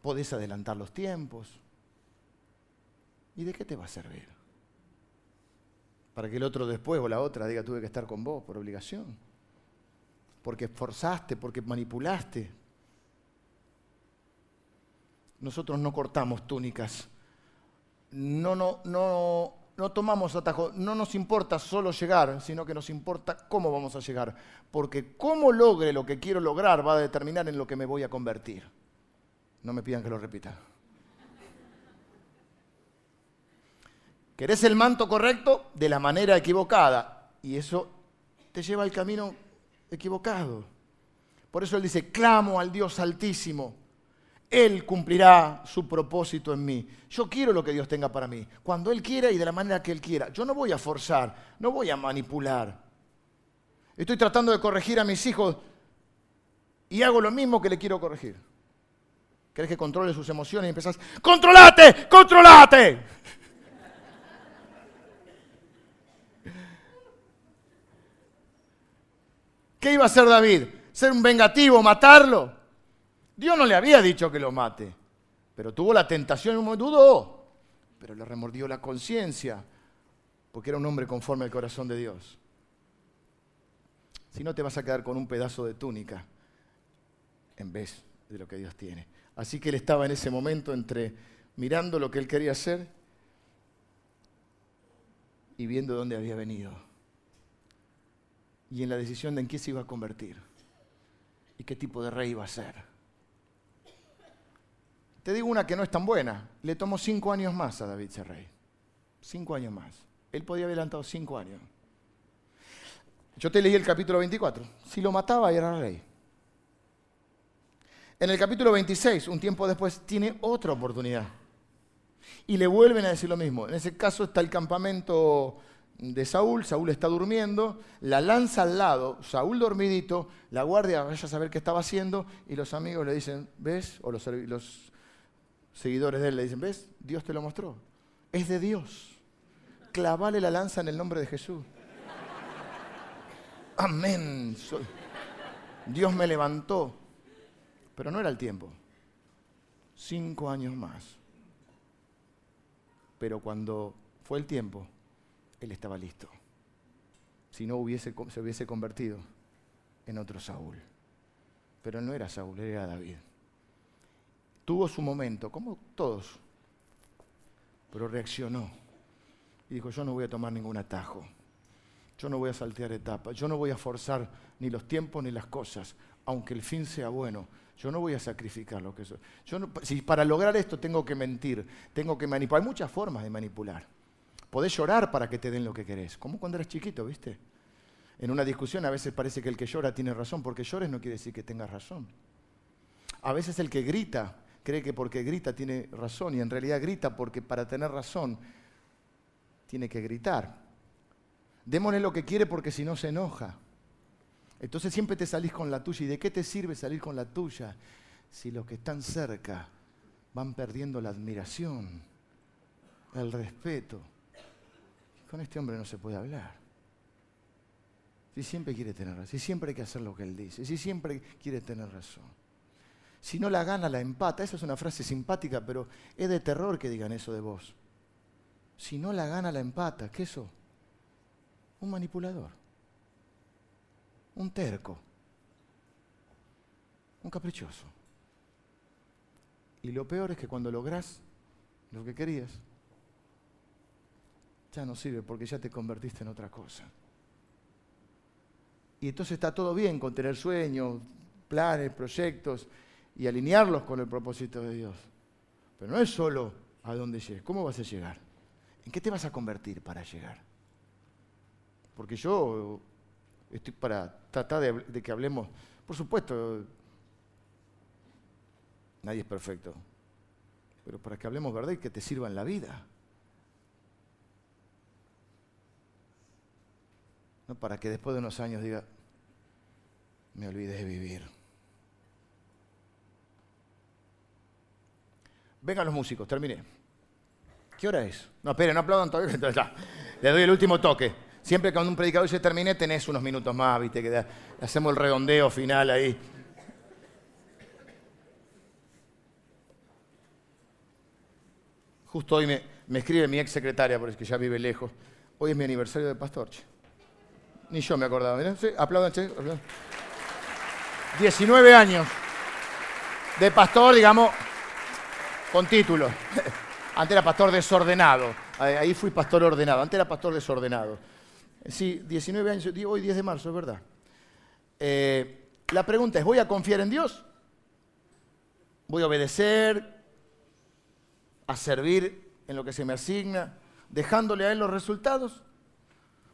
Podés 0.00 0.32
adelantar 0.32 0.78
los 0.78 0.94
tiempos. 0.94 1.60
¿Y 3.36 3.44
de 3.44 3.52
qué 3.52 3.66
te 3.66 3.76
va 3.76 3.84
a 3.84 3.88
servir? 3.88 4.26
Para 6.14 6.30
que 6.30 6.38
el 6.38 6.42
otro 6.42 6.66
después 6.66 7.02
o 7.02 7.06
la 7.06 7.20
otra 7.20 7.46
diga 7.46 7.62
tuve 7.62 7.80
que 7.80 7.86
estar 7.86 8.06
con 8.06 8.24
vos 8.24 8.42
por 8.44 8.56
obligación. 8.56 9.14
Porque 10.40 10.68
forzaste, 10.68 11.36
porque 11.36 11.60
manipulaste. 11.60 12.59
Nosotros 15.40 15.78
no 15.78 15.92
cortamos 15.92 16.46
túnicas 16.46 17.08
no, 18.12 18.56
no, 18.56 18.80
no, 18.84 19.54
no 19.76 19.92
tomamos 19.92 20.34
atajo, 20.34 20.72
no 20.74 20.94
nos 20.94 21.14
importa 21.14 21.58
solo 21.58 21.92
llegar, 21.92 22.40
sino 22.40 22.64
que 22.64 22.74
nos 22.74 22.90
importa 22.90 23.36
cómo 23.48 23.70
vamos 23.70 23.94
a 23.96 24.00
llegar. 24.00 24.34
Porque 24.70 25.16
cómo 25.16 25.52
logre 25.52 25.92
lo 25.92 26.04
que 26.04 26.18
quiero 26.18 26.40
lograr 26.40 26.86
va 26.86 26.94
a 26.94 26.98
determinar 26.98 27.48
en 27.48 27.58
lo 27.58 27.66
que 27.66 27.76
me 27.76 27.86
voy 27.86 28.02
a 28.02 28.08
convertir. 28.08 28.68
No 29.62 29.72
me 29.72 29.82
pidan 29.82 30.02
que 30.02 30.10
lo 30.10 30.18
repita. 30.18 30.56
¿Querés 34.36 34.64
el 34.64 34.74
manto 34.74 35.06
correcto? 35.06 35.70
De 35.74 35.88
la 35.88 35.98
manera 35.98 36.36
equivocada. 36.36 37.30
Y 37.42 37.56
eso 37.56 37.88
te 38.52 38.62
lleva 38.62 38.84
al 38.84 38.90
camino 38.90 39.34
equivocado. 39.90 40.64
Por 41.50 41.62
eso 41.62 41.76
él 41.76 41.82
dice, 41.82 42.10
clamo 42.10 42.58
al 42.58 42.72
Dios 42.72 42.98
altísimo 43.00 43.74
él 44.50 44.84
cumplirá 44.84 45.62
su 45.64 45.86
propósito 45.86 46.52
en 46.52 46.64
mí. 46.64 46.88
Yo 47.08 47.30
quiero 47.30 47.52
lo 47.52 47.62
que 47.62 47.72
Dios 47.72 47.86
tenga 47.86 48.10
para 48.10 48.26
mí, 48.26 48.44
cuando 48.64 48.90
Él 48.90 49.00
quiera 49.00 49.30
y 49.30 49.38
de 49.38 49.44
la 49.44 49.52
manera 49.52 49.80
que 49.80 49.92
Él 49.92 50.00
quiera. 50.00 50.30
Yo 50.32 50.44
no 50.44 50.54
voy 50.54 50.72
a 50.72 50.78
forzar, 50.78 51.54
no 51.60 51.70
voy 51.70 51.88
a 51.90 51.96
manipular. 51.96 52.76
Estoy 53.96 54.16
tratando 54.16 54.50
de 54.50 54.58
corregir 54.58 54.98
a 54.98 55.04
mis 55.04 55.24
hijos 55.26 55.56
y 56.88 57.02
hago 57.02 57.20
lo 57.20 57.30
mismo 57.30 57.62
que 57.62 57.68
le 57.68 57.78
quiero 57.78 58.00
corregir. 58.00 58.34
¿Querés 59.54 59.68
que 59.68 59.76
controle 59.76 60.12
sus 60.12 60.28
emociones 60.28 60.66
y 60.66 60.70
empezás, 60.70 60.98
¡controlate! 61.22 62.08
¡controlate! 62.08 63.04
¿Qué 69.78 69.92
iba 69.92 70.02
a 70.02 70.06
hacer 70.06 70.26
David? 70.26 70.64
¿Ser 70.90 71.12
un 71.12 71.22
vengativo, 71.22 71.80
matarlo? 71.82 72.59
Dios 73.40 73.56
no 73.56 73.64
le 73.64 73.74
había 73.74 74.02
dicho 74.02 74.30
que 74.30 74.38
lo 74.38 74.52
mate, 74.52 74.94
pero 75.54 75.72
tuvo 75.72 75.94
la 75.94 76.06
tentación 76.06 76.56
y 76.56 76.58
un 76.58 76.64
momento 76.66 76.90
dudó, 76.90 77.46
pero 77.98 78.14
le 78.14 78.22
remordió 78.22 78.68
la 78.68 78.82
conciencia, 78.82 79.64
porque 80.52 80.68
era 80.68 80.76
un 80.76 80.84
hombre 80.84 81.06
conforme 81.06 81.46
al 81.46 81.50
corazón 81.50 81.88
de 81.88 81.96
Dios. 81.96 82.38
Si 84.28 84.44
no 84.44 84.54
te 84.54 84.60
vas 84.60 84.76
a 84.76 84.82
quedar 84.82 85.02
con 85.02 85.16
un 85.16 85.26
pedazo 85.26 85.64
de 85.64 85.72
túnica 85.72 86.26
en 87.56 87.72
vez 87.72 88.02
de 88.28 88.36
lo 88.36 88.46
que 88.46 88.56
Dios 88.56 88.76
tiene. 88.76 89.06
Así 89.36 89.58
que 89.58 89.70
él 89.70 89.76
estaba 89.76 90.04
en 90.04 90.12
ese 90.12 90.28
momento 90.28 90.74
entre 90.74 91.14
mirando 91.56 91.98
lo 91.98 92.10
que 92.10 92.18
él 92.18 92.28
quería 92.28 92.52
hacer 92.52 92.88
y 95.56 95.66
viendo 95.66 95.94
dónde 95.94 96.14
había 96.14 96.34
venido. 96.34 96.72
Y 98.70 98.82
en 98.82 98.90
la 98.90 98.98
decisión 98.98 99.34
de 99.34 99.40
en 99.40 99.48
qué 99.48 99.58
se 99.58 99.70
iba 99.70 99.80
a 99.80 99.86
convertir 99.86 100.36
y 101.56 101.64
qué 101.64 101.74
tipo 101.74 102.04
de 102.04 102.10
rey 102.10 102.32
iba 102.32 102.44
a 102.44 102.48
ser. 102.48 102.89
Te 105.22 105.32
digo 105.34 105.48
una 105.48 105.66
que 105.66 105.76
no 105.76 105.82
es 105.82 105.90
tan 105.90 106.06
buena. 106.06 106.48
Le 106.62 106.76
tomó 106.76 106.96
cinco 106.96 107.32
años 107.32 107.52
más 107.52 107.80
a 107.82 107.86
David 107.86 108.10
ser 108.10 108.28
rey. 108.28 108.48
Cinco 109.20 109.54
años 109.54 109.72
más. 109.72 109.94
Él 110.32 110.44
podía 110.44 110.64
haber 110.64 110.74
adelantado 110.74 111.02
cinco 111.02 111.38
años. 111.38 111.60
Yo 113.36 113.50
te 113.50 113.60
leí 113.60 113.74
el 113.74 113.84
capítulo 113.84 114.18
24. 114.18 114.64
Si 114.86 115.00
lo 115.00 115.12
mataba, 115.12 115.52
era 115.52 115.78
rey. 115.78 116.02
En 118.18 118.28
el 118.28 118.38
capítulo 118.38 118.72
26, 118.72 119.28
un 119.28 119.40
tiempo 119.40 119.66
después, 119.66 120.00
tiene 120.04 120.36
otra 120.42 120.72
oportunidad. 120.72 121.26
Y 122.46 122.56
le 122.56 122.66
vuelven 122.66 123.04
a 123.06 123.10
decir 123.10 123.28
lo 123.28 123.36
mismo. 123.36 123.66
En 123.66 123.74
ese 123.74 123.96
caso 123.96 124.24
está 124.24 124.40
el 124.40 124.50
campamento 124.50 125.58
de 125.96 126.24
Saúl, 126.24 126.64
Saúl 126.64 126.90
está 126.90 127.08
durmiendo, 127.08 127.80
la 128.00 128.20
lanza 128.20 128.62
al 128.62 128.78
lado, 128.78 129.18
Saúl 129.22 129.58
dormidito, 129.58 130.28
la 130.50 130.62
guardia 130.62 131.02
vaya 131.02 131.24
a 131.24 131.28
saber 131.28 131.50
qué 131.50 131.58
estaba 131.58 131.80
haciendo 131.80 132.26
y 132.48 132.56
los 132.56 132.72
amigos 132.72 133.06
le 133.06 133.14
dicen, 133.14 133.48
¿ves? 133.58 133.98
O 134.02 134.10
los, 134.10 134.26
los 134.26 134.89
seguidores 135.72 136.20
de 136.20 136.28
él 136.28 136.36
le 136.36 136.44
dicen, 136.44 136.60
¿ves? 136.60 136.88
Dios 137.00 137.24
te 137.24 137.32
lo 137.32 137.42
mostró. 137.42 137.76
Es 138.32 138.48
de 138.48 138.60
Dios. 138.60 139.18
Clavale 139.92 140.40
la 140.40 140.50
lanza 140.50 140.80
en 140.80 140.88
el 140.88 140.96
nombre 140.96 141.20
de 141.20 141.26
Jesús. 141.26 141.64
Amén. 143.76 144.56
Dios 145.86 146.14
me 146.14 146.26
levantó. 146.26 146.94
Pero 147.94 148.10
no 148.10 148.20
era 148.20 148.28
el 148.28 148.38
tiempo. 148.38 148.70
Cinco 149.94 150.48
años 150.48 150.74
más. 150.74 151.18
Pero 153.18 153.40
cuando 153.40 153.94
fue 154.22 154.38
el 154.38 154.46
tiempo, 154.46 154.86
él 155.60 155.72
estaba 155.72 155.98
listo. 155.98 156.28
Si 157.50 157.66
no 157.66 157.76
hubiese, 157.76 158.14
se 158.28 158.40
hubiese 158.40 158.66
convertido 158.66 159.18
en 160.06 160.18
otro 160.18 160.40
Saúl. 160.40 160.80
Pero 161.82 162.00
no 162.00 162.14
era 162.14 162.28
Saúl, 162.28 162.58
era 162.60 162.86
David. 162.86 163.16
Tuvo 164.70 164.86
su 164.86 165.02
momento, 165.02 165.50
como 165.50 165.76
todos, 165.96 166.38
pero 167.92 168.06
reaccionó 168.06 168.70
y 169.68 169.74
dijo, 169.74 169.90
yo 169.90 170.04
no 170.04 170.12
voy 170.12 170.22
a 170.22 170.28
tomar 170.28 170.52
ningún 170.52 170.76
atajo. 170.76 171.26
Yo 172.16 172.28
no 172.28 172.38
voy 172.38 172.50
a 172.50 172.54
saltear 172.54 172.92
etapas, 172.92 173.34
yo 173.34 173.48
no 173.48 173.56
voy 173.56 173.70
a 173.70 173.76
forzar 173.76 174.30
ni 174.60 174.70
los 174.70 174.86
tiempos 174.86 175.24
ni 175.24 175.32
las 175.32 175.46
cosas, 175.46 175.96
aunque 176.24 176.54
el 176.54 176.62
fin 176.62 176.86
sea 176.86 177.08
bueno. 177.08 177.48
Yo 177.78 177.90
no 177.90 177.98
voy 177.98 178.14
a 178.14 178.20
sacrificar 178.20 178.80
lo 178.80 178.94
que 178.94 179.04
soy. 179.04 179.18
Si 179.82 180.02
para 180.02 180.24
lograr 180.24 180.56
esto 180.56 180.78
tengo 180.78 181.04
que 181.04 181.16
mentir, 181.16 181.66
tengo 181.92 182.16
que 182.16 182.28
manipular. 182.28 182.62
Hay 182.62 182.68
muchas 182.68 182.92
formas 182.92 183.24
de 183.24 183.30
manipular. 183.30 183.84
Podés 184.50 184.76
llorar 184.76 185.10
para 185.10 185.28
que 185.28 185.40
te 185.40 185.50
den 185.50 185.64
lo 185.64 185.74
que 185.74 185.84
querés, 185.84 186.16
como 186.16 186.38
cuando 186.38 186.58
eras 186.58 186.68
chiquito, 186.68 187.04
¿viste? 187.04 187.36
En 188.20 188.30
una 188.30 188.44
discusión 188.44 188.84
a 188.84 188.90
veces 188.90 189.12
parece 189.12 189.42
que 189.42 189.48
el 189.48 189.56
que 189.56 189.66
llora 189.66 189.92
tiene 189.92 190.14
razón, 190.14 190.44
porque 190.44 190.62
llores 190.62 190.88
no 190.88 191.00
quiere 191.00 191.14
decir 191.14 191.32
que 191.32 191.42
tengas 191.42 191.70
razón. 191.70 192.06
A 193.22 193.32
veces 193.32 193.58
el 193.58 193.68
que 193.68 193.82
grita 193.82 194.36
cree 194.62 194.82
que 194.82 194.92
porque 194.92 195.22
grita 195.22 195.54
tiene 195.54 195.88
razón 195.92 196.34
y 196.34 196.40
en 196.40 196.50
realidad 196.50 196.80
grita 196.80 197.16
porque 197.16 197.42
para 197.42 197.66
tener 197.66 197.90
razón 197.90 198.38
tiene 199.66 199.88
que 199.88 200.00
gritar. 200.00 200.58
Démosle 201.64 202.00
lo 202.00 202.12
que 202.12 202.24
quiere 202.24 202.46
porque 202.46 202.70
si 202.70 202.84
no 202.84 202.96
se 202.96 203.08
enoja. 203.08 203.56
Entonces 204.58 204.92
siempre 204.92 205.16
te 205.16 205.26
salís 205.26 205.52
con 205.52 205.70
la 205.70 205.82
tuya. 205.82 206.04
¿Y 206.04 206.08
de 206.08 206.18
qué 206.18 206.30
te 206.30 206.42
sirve 206.42 206.74
salir 206.74 207.00
con 207.00 207.16
la 207.16 207.24
tuya 207.24 207.76
si 208.30 208.50
los 208.50 208.66
que 208.66 208.74
están 208.74 209.02
cerca 209.02 209.68
van 210.34 210.54
perdiendo 210.54 211.00
la 211.00 211.10
admiración, 211.10 212.02
el 213.14 213.32
respeto? 213.32 214.00
Con 215.30 215.40
este 215.40 215.58
hombre 215.58 215.76
no 215.76 215.84
se 215.84 215.98
puede 215.98 216.16
hablar. 216.16 216.58
Si 218.34 218.42
siempre 218.42 218.74
quiere 218.74 218.94
tener 218.94 219.14
razón, 219.14 219.28
si 219.28 219.38
siempre 219.38 219.70
hay 219.70 219.74
que 219.74 219.82
hacer 219.82 220.02
lo 220.02 220.14
que 220.14 220.22
él 220.22 220.36
dice, 220.36 220.64
si 220.64 220.76
siempre 220.76 221.20
quiere 221.42 221.60
tener 221.60 221.90
razón. 221.90 222.39
Si 223.20 223.38
no 223.38 223.50
la 223.50 223.64
gana, 223.64 223.88
la 223.88 224.00
empata. 224.00 224.42
Esa 224.42 224.56
es 224.56 224.62
una 224.62 224.76
frase 224.76 225.02
simpática, 225.02 225.64
pero 225.64 225.88
es 226.16 226.28
de 226.28 226.40
terror 226.40 226.78
que 226.78 226.88
digan 226.88 227.12
eso 227.12 227.32
de 227.32 227.40
vos. 227.40 227.74
Si 228.76 228.98
no 228.98 229.12
la 229.12 229.26
gana, 229.26 229.52
la 229.52 229.60
empata. 229.60 230.10
¿Qué 230.10 230.22
eso? 230.22 230.48
Un 231.80 231.90
manipulador. 231.90 232.50
Un 234.36 234.50
terco. 234.50 234.98
Un 237.22 237.30
caprichoso. 237.30 237.84
Y 239.82 239.92
lo 239.92 240.06
peor 240.06 240.30
es 240.30 240.38
que 240.38 240.48
cuando 240.48 240.70
lográs 240.70 241.20
lo 241.90 242.04
que 242.04 242.14
querías, 242.14 242.50
ya 244.72 244.86
no 244.86 244.94
sirve 244.94 245.22
porque 245.22 245.46
ya 245.46 245.58
te 245.58 245.68
convertiste 245.68 246.22
en 246.22 246.28
otra 246.28 246.50
cosa. 246.50 246.84
Y 249.00 249.08
entonces 249.08 249.32
está 249.32 249.54
todo 249.54 249.74
bien 249.74 249.98
con 249.98 250.14
tener 250.14 250.36
sueños, 250.36 251.00
planes, 251.48 251.90
proyectos 251.92 252.68
y 253.16 253.26
alinearlos 253.26 253.82
con 253.82 254.00
el 254.00 254.08
propósito 254.08 254.62
de 254.62 254.74
Dios. 254.74 254.96
Pero 255.78 255.92
no 255.92 255.98
es 255.98 256.10
solo 256.10 256.52
a 256.84 256.94
dónde 256.94 257.20
llegues, 257.20 257.42
¿cómo 257.42 257.64
vas 257.64 257.78
a 257.78 257.82
llegar? 257.82 258.18
¿En 258.84 258.92
qué 258.92 259.00
te 259.00 259.10
vas 259.10 259.24
a 259.24 259.32
convertir 259.32 259.82
para 259.82 260.02
llegar? 260.02 260.38
Porque 261.94 262.16
yo 262.16 262.80
estoy 263.50 263.72
para 263.72 264.18
tratar 264.30 264.60
de, 264.86 265.02
que 265.02 265.12
hablemos, 265.12 265.48
por 265.86 265.96
supuesto, 265.96 266.64
nadie 269.02 269.20
es 269.20 269.26
perfecto, 269.26 269.74
pero 270.84 270.98
para 270.98 271.18
que 271.18 271.26
hablemos 271.26 271.52
verdad 271.52 271.72
y 271.72 271.78
que 271.78 271.90
te 271.90 272.00
sirva 272.00 272.28
en 272.28 272.34
la 272.34 272.44
vida. 272.44 272.86
No 277.48 277.54
para 277.54 277.80
que 277.80 277.90
después 277.90 278.14
de 278.14 278.20
unos 278.20 278.38
años 278.38 278.62
diga, 278.62 278.84
me 280.34 280.48
olvidé 280.48 280.76
de 280.76 280.84
vivir. 280.84 281.39
Vengan 285.62 285.84
los 285.84 285.94
músicos, 285.94 286.26
terminé. 286.26 286.62
¿Qué 287.78 287.88
hora 287.88 288.04
es? 288.04 288.28
No, 288.42 288.50
esperen, 288.52 288.74
no 288.74 288.80
aplaudan 288.80 289.10
todavía. 289.10 289.72
Le 290.22 290.30
doy 290.30 290.42
el 290.42 290.50
último 290.50 290.80
toque. 290.80 291.12
Siempre 291.42 291.72
cuando 291.72 291.90
un 291.90 291.96
predicador 291.96 292.28
se 292.28 292.40
termine, 292.40 292.74
tenés 292.74 293.08
unos 293.08 293.22
minutos 293.22 293.54
más, 293.54 293.80
¿viste? 293.80 294.02
Que 294.02 294.24
hacemos 294.60 294.90
el 294.90 294.96
redondeo 294.96 295.48
final 295.48 295.90
ahí. 295.90 296.18
Justo 302.06 302.36
hoy 302.36 302.46
me, 302.46 302.62
escribe 302.98 303.28
mi 303.28 303.38
ex 303.38 303.50
secretaria, 303.52 303.98
porque 303.98 304.24
ya 304.24 304.36
vive 304.36 304.58
lejos. 304.58 304.90
Hoy 305.38 305.52
es 305.52 305.56
mi 305.56 305.64
aniversario 305.64 306.08
de 306.08 306.14
pastor. 306.14 306.48
Ni 307.70 307.80
yo 307.80 307.96
me 307.96 308.04
acordaba. 308.04 308.36
¿verdad? 308.36 308.56
Sí, 308.60 308.68
aplaudan, 308.76 309.12
che. 309.12 309.30
19 311.18 311.74
años 311.74 312.06
de 313.38 313.50
pastor, 313.50 313.94
digamos, 313.94 314.30
con 315.52 315.66
título. 315.66 316.08
Antes 316.96 317.12
era 317.12 317.24
pastor 317.24 317.50
desordenado. 317.50 318.34
Ahí 318.58 318.94
fui 318.94 319.10
pastor 319.10 319.42
ordenado. 319.42 319.80
Antes 319.82 319.94
era 319.94 320.08
pastor 320.08 320.34
desordenado. 320.34 320.98
Sí, 321.68 322.02
19 322.06 322.50
años, 322.50 322.66
hoy 322.86 323.00
10 323.00 323.16
de 323.16 323.22
marzo, 323.22 323.48
es 323.48 323.54
verdad. 323.54 323.80
Eh, 324.78 325.48
la 325.72 325.84
pregunta 325.84 326.18
es, 326.18 326.24
¿voy 326.24 326.38
a 326.38 326.48
confiar 326.48 326.80
en 326.80 326.90
Dios? 326.90 327.24
¿Voy 328.88 329.02
a 329.02 329.06
obedecer? 329.06 330.02
¿A 331.46 331.56
servir 331.56 332.32
en 332.48 332.56
lo 332.56 332.64
que 332.64 332.72
se 332.72 332.84
me 332.84 332.92
asigna? 332.92 333.58
¿Dejándole 333.88 334.46
a 334.46 334.52
Él 334.52 334.58
los 334.58 334.70
resultados? 334.70 335.42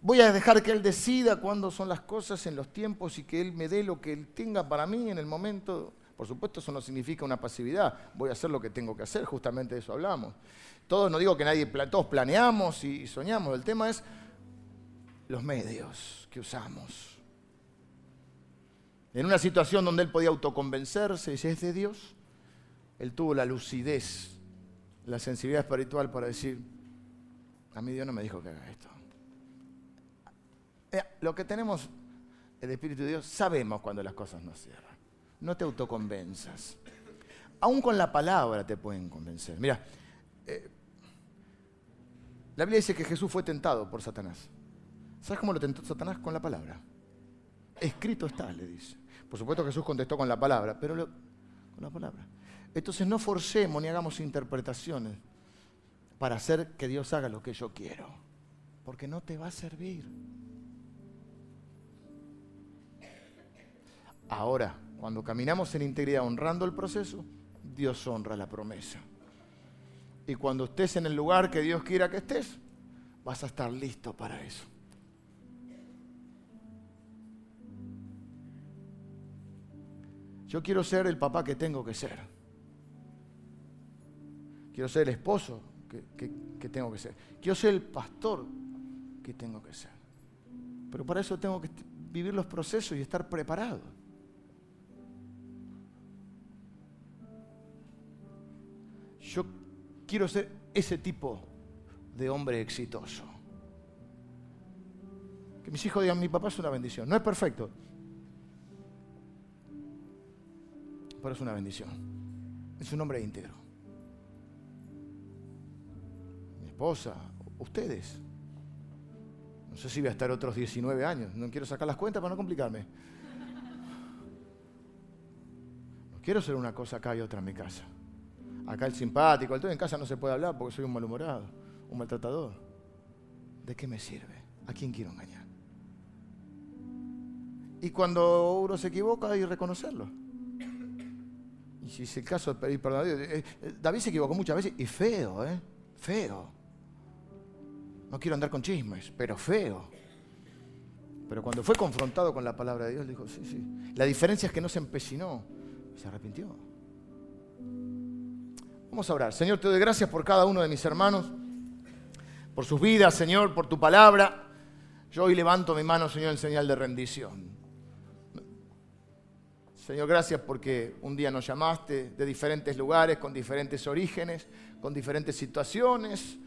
¿Voy 0.01 0.21
a 0.21 0.33
dejar 0.33 0.62
que 0.62 0.71
Él 0.71 0.83
decida 0.83 1.37
cuándo 1.37 1.71
son 1.71 1.89
las 1.89 2.01
cosas 2.01 2.47
en 2.47 2.55
los 2.55 2.73
tiempos 2.73 3.19
y 3.19 3.25
que 3.25 3.41
Él 3.41 3.53
me 3.53 3.69
dé 3.69 3.83
lo 3.83 4.01
que 4.01 4.12
Él 4.12 4.29
tenga 4.29 4.69
para 4.69 4.87
mí 4.87 5.11
en 5.11 5.19
el 5.19 5.27
momento? 5.27 5.93
Por 6.17 6.27
supuesto, 6.27 6.61
eso 6.61 6.73
no 6.73 6.81
significa 6.81 7.25
una 7.25 7.39
pasividad. 7.39 8.12
Voy 8.14 8.31
a 8.31 8.33
hacer 8.33 8.51
lo 8.51 8.61
que 8.61 8.71
tengo 8.71 8.97
que 8.97 9.03
hacer, 9.03 9.25
justamente 9.25 9.75
de 9.75 9.81
eso 9.81 9.93
hablamos. 9.93 10.35
Todos, 10.87 11.11
no 11.11 11.19
digo 11.19 11.37
que 11.37 11.45
nadie, 11.45 11.67
todos 11.67 12.07
planeamos 12.07 12.85
y 12.85 13.07
soñamos. 13.07 13.55
El 13.55 13.64
tema 13.64 13.91
es 13.91 14.03
los 15.29 15.43
medios 15.43 16.29
que 16.31 16.41
usamos. 16.41 17.17
En 19.12 19.27
una 19.27 19.39
situación 19.39 19.85
donde 19.85 20.03
él 20.03 20.11
podía 20.11 20.29
autoconvencerse, 20.29 21.37
si 21.37 21.49
es 21.49 21.61
de 21.61 21.73
Dios, 21.73 22.14
él 22.99 23.12
tuvo 23.12 23.35
la 23.35 23.45
lucidez, 23.45 24.31
la 25.07 25.19
sensibilidad 25.19 25.64
espiritual 25.64 26.11
para 26.11 26.27
decir, 26.27 26.61
a 27.75 27.83
mí 27.83 27.93
Dios 27.93 28.07
no 28.07 28.12
me 28.12 28.23
dijo 28.23 28.43
que 28.43 28.51
haga 28.51 28.71
esto. 28.71 28.89
Eh, 30.93 31.03
lo 31.21 31.35
que 31.35 31.45
tenemos, 31.45 31.89
el 32.61 32.71
Espíritu 32.71 33.03
de 33.03 33.09
Dios, 33.09 33.27
sabemos 33.27 33.81
cuando 33.81 34.03
las 34.03 34.14
cosas 34.14 34.43
no 34.43 34.55
cierran. 34.55 34.95
No 35.41 35.57
te 35.57 35.64
autoconvenzas. 35.64 36.76
aún 37.61 37.80
con 37.80 37.97
la 37.97 38.11
palabra 38.11 38.66
te 38.66 38.76
pueden 38.76 39.09
convencer. 39.09 39.59
Mira, 39.59 39.84
eh, 40.47 40.68
la 42.57 42.64
Biblia 42.64 42.78
dice 42.78 42.95
que 42.95 43.05
Jesús 43.05 43.30
fue 43.30 43.43
tentado 43.43 43.89
por 43.89 44.03
Satanás. 44.03 44.49
¿Sabes 45.20 45.41
cómo 45.41 45.53
lo 45.53 45.61
tentó 45.61 45.84
Satanás? 45.84 46.18
Con 46.18 46.32
la 46.32 46.41
palabra. 46.41 46.80
Escrito 47.80 48.26
está, 48.26 48.51
le 48.53 48.66
dice. 48.66 48.97
Por 49.28 49.39
supuesto 49.39 49.64
Jesús 49.64 49.84
contestó 49.84 50.16
con 50.16 50.28
la 50.28 50.39
palabra, 50.39 50.78
pero 50.78 50.95
con 51.74 51.82
la 51.82 51.91
palabra. 51.91 52.26
Entonces 52.72 53.07
no 53.07 53.18
forcemos 53.18 53.82
ni 53.82 53.89
hagamos 53.89 54.20
interpretaciones 54.20 55.18
para 56.18 56.37
hacer 56.37 56.76
que 56.76 56.89
Dios 56.89 57.12
haga 57.12 57.28
lo 57.28 57.43
que 57.43 57.53
yo 57.53 57.74
quiero, 57.74 58.09
porque 58.84 59.09
no 59.09 59.20
te 59.20 59.37
va 59.37 59.49
a 59.49 59.51
servir. 59.51 60.05
Ahora, 64.28 64.74
cuando 64.99 65.22
caminamos 65.22 65.74
en 65.74 65.82
integridad 65.82 66.24
honrando 66.24 66.64
el 66.64 66.72
proceso, 66.72 67.24
Dios 67.62 68.07
honra 68.07 68.36
la 68.36 68.49
promesa. 68.49 68.99
Y 70.26 70.34
cuando 70.34 70.64
estés 70.64 70.97
en 70.97 71.07
el 71.07 71.14
lugar 71.14 71.51
que 71.51 71.61
Dios 71.61 71.82
quiera 71.82 72.11
que 72.11 72.16
estés, 72.16 72.59
vas 73.24 73.42
a 73.44 73.47
estar 73.47 73.72
listo 73.72 74.12
para 74.16 74.42
eso. 74.42 74.64
Yo 80.47 80.62
quiero 80.62 80.82
ser 80.84 81.07
el 81.07 81.18
papá 81.18 81.42
que 81.44 81.57
tengo 81.57 81.84
que 81.84 81.92
ser. 81.92 82.18
Quiero 84.72 84.88
ser 84.88 85.03
el 85.03 85.14
esposo 85.14 85.61
que, 85.88 86.68
tengo 86.68 86.92
que 86.92 86.99
ser. 86.99 87.14
Quiero 87.40 87.55
ser 87.55 87.74
el 87.74 87.82
pastor 87.82 88.47
que 89.22 89.34
tengo 89.34 89.62
que 89.62 89.72
ser. 89.72 89.90
Pero 90.90 91.05
para 91.05 91.20
eso 91.20 91.38
tengo 91.38 91.61
que 91.61 91.70
vivir 92.12 92.34
los 92.34 92.47
procesos 92.47 92.97
y 92.97 93.01
estar 93.01 93.28
preparado. 93.28 93.80
Yo 99.37 99.45
quiero 100.07 100.26
ser 100.28 100.51
ese 100.72 100.97
tipo 100.97 101.43
de 102.16 102.30
hombre 102.30 102.59
exitoso. 102.62 103.22
Que 105.62 105.70
mis 105.70 105.84
hijos 105.84 106.03
digan, 106.03 106.18
mi 106.18 106.30
papá 106.30 106.49
es 106.49 106.59
una 106.59 106.70
bendición. 106.70 107.07
No 107.07 107.16
es 107.16 107.20
perfecto, 107.20 107.68
pero 111.20 111.34
es 111.34 111.41
una 111.43 111.53
bendición. 111.53 111.91
Es 112.80 112.91
un 112.95 113.01
hombre 113.03 113.20
íntegro. 113.20 113.53
Mi 116.62 116.68
esposa, 116.68 117.14
ustedes. 117.59 118.18
No 119.70 119.76
sé 119.76 119.91
si 119.91 120.01
voy 120.01 120.09
a 120.09 120.12
estar 120.12 120.30
otros 120.30 120.57
19 120.57 121.05
años. 121.05 121.34
No 121.34 121.51
quiero 121.51 121.66
sacar 121.66 121.87
las 121.87 121.97
cuentas 121.97 122.22
para 122.22 122.30
no 122.30 122.39
complicarme. 122.39 122.87
No 126.11 126.22
quiero 126.22 126.41
ser 126.41 126.55
una 126.55 126.74
cosa 126.74 126.97
acá 126.97 127.14
y 127.14 127.20
otra 127.20 127.41
en 127.41 127.45
mi 127.45 127.53
casa. 127.53 127.87
Acá 128.67 128.87
el 128.87 128.95
simpático, 128.95 129.59
todo 129.61 129.71
en 129.71 129.79
casa 129.79 129.97
no 129.97 130.07
se 130.07 130.17
puede 130.17 130.35
hablar 130.35 130.59
porque 130.59 130.75
soy 130.75 130.85
un 130.85 130.93
malhumorado, 130.93 131.47
un 131.89 131.99
maltratador. 131.99 132.53
¿De 133.64 133.75
qué 133.77 133.87
me 133.87 133.99
sirve? 133.99 134.43
¿A 134.67 134.73
quién 134.73 134.93
quiero 134.93 135.11
engañar? 135.11 135.47
Y 137.81 137.91
cuando 137.91 138.61
uno 138.61 138.77
se 138.77 138.89
equivoca 138.89 139.31
hay 139.31 139.41
que 139.41 139.47
reconocerlo. 139.47 140.09
Y 141.85 141.89
si 141.89 142.03
es 142.03 142.17
el 142.17 142.25
caso 142.25 142.55
de 142.55 142.61
pedir 142.61 142.81
perdón 142.81 143.01
a 143.01 143.05
Dios, 143.05 143.21
eh, 143.21 143.45
eh, 143.62 143.75
David 143.81 144.01
se 144.01 144.11
equivocó 144.11 144.35
muchas 144.35 144.57
veces 144.57 144.73
y 144.77 144.87
feo, 144.87 145.45
¿eh? 145.45 145.61
Feo. 145.97 146.51
No 148.11 148.19
quiero 148.19 148.35
andar 148.35 148.51
con 148.51 148.61
chismes, 148.61 149.12
pero 149.17 149.37
feo. 149.37 149.89
Pero 151.29 151.43
cuando 151.43 151.62
fue 151.62 151.77
confrontado 151.77 152.35
con 152.35 152.43
la 152.43 152.57
palabra 152.57 152.87
de 152.87 152.93
Dios, 152.93 153.07
dijo, 153.07 153.27
sí, 153.29 153.45
sí. 153.45 153.93
La 153.95 154.05
diferencia 154.05 154.49
es 154.49 154.53
que 154.53 154.61
no 154.61 154.69
se 154.69 154.81
empecinó, 154.81 155.45
se 155.95 156.09
arrepintió. 156.09 156.57
Vamos 158.97 159.11
a 159.11 159.14
orar. 159.14 159.34
Señor, 159.34 159.59
te 159.59 159.68
doy 159.68 159.78
gracias 159.78 160.09
por 160.09 160.24
cada 160.24 160.47
uno 160.47 160.62
de 160.62 160.68
mis 160.68 160.82
hermanos, 160.86 161.30
por 162.55 162.64
sus 162.64 162.80
vidas, 162.80 163.12
Señor, 163.12 163.53
por 163.53 163.66
tu 163.66 163.78
palabra. 163.78 164.49
Yo 165.12 165.24
hoy 165.24 165.34
levanto 165.34 165.74
mi 165.74 165.82
mano, 165.82 166.09
Señor, 166.09 166.30
en 166.30 166.38
señal 166.38 166.66
de 166.66 166.74
rendición. 166.76 167.51
Señor, 169.74 170.09
gracias 170.09 170.40
porque 170.40 170.97
un 171.03 171.14
día 171.14 171.30
nos 171.30 171.47
llamaste 171.47 172.12
de 172.12 172.24
diferentes 172.24 172.74
lugares, 172.78 173.18
con 173.18 173.34
diferentes 173.34 173.86
orígenes, 173.86 174.47
con 174.80 174.94
diferentes 174.94 175.36
situaciones, 175.36 176.38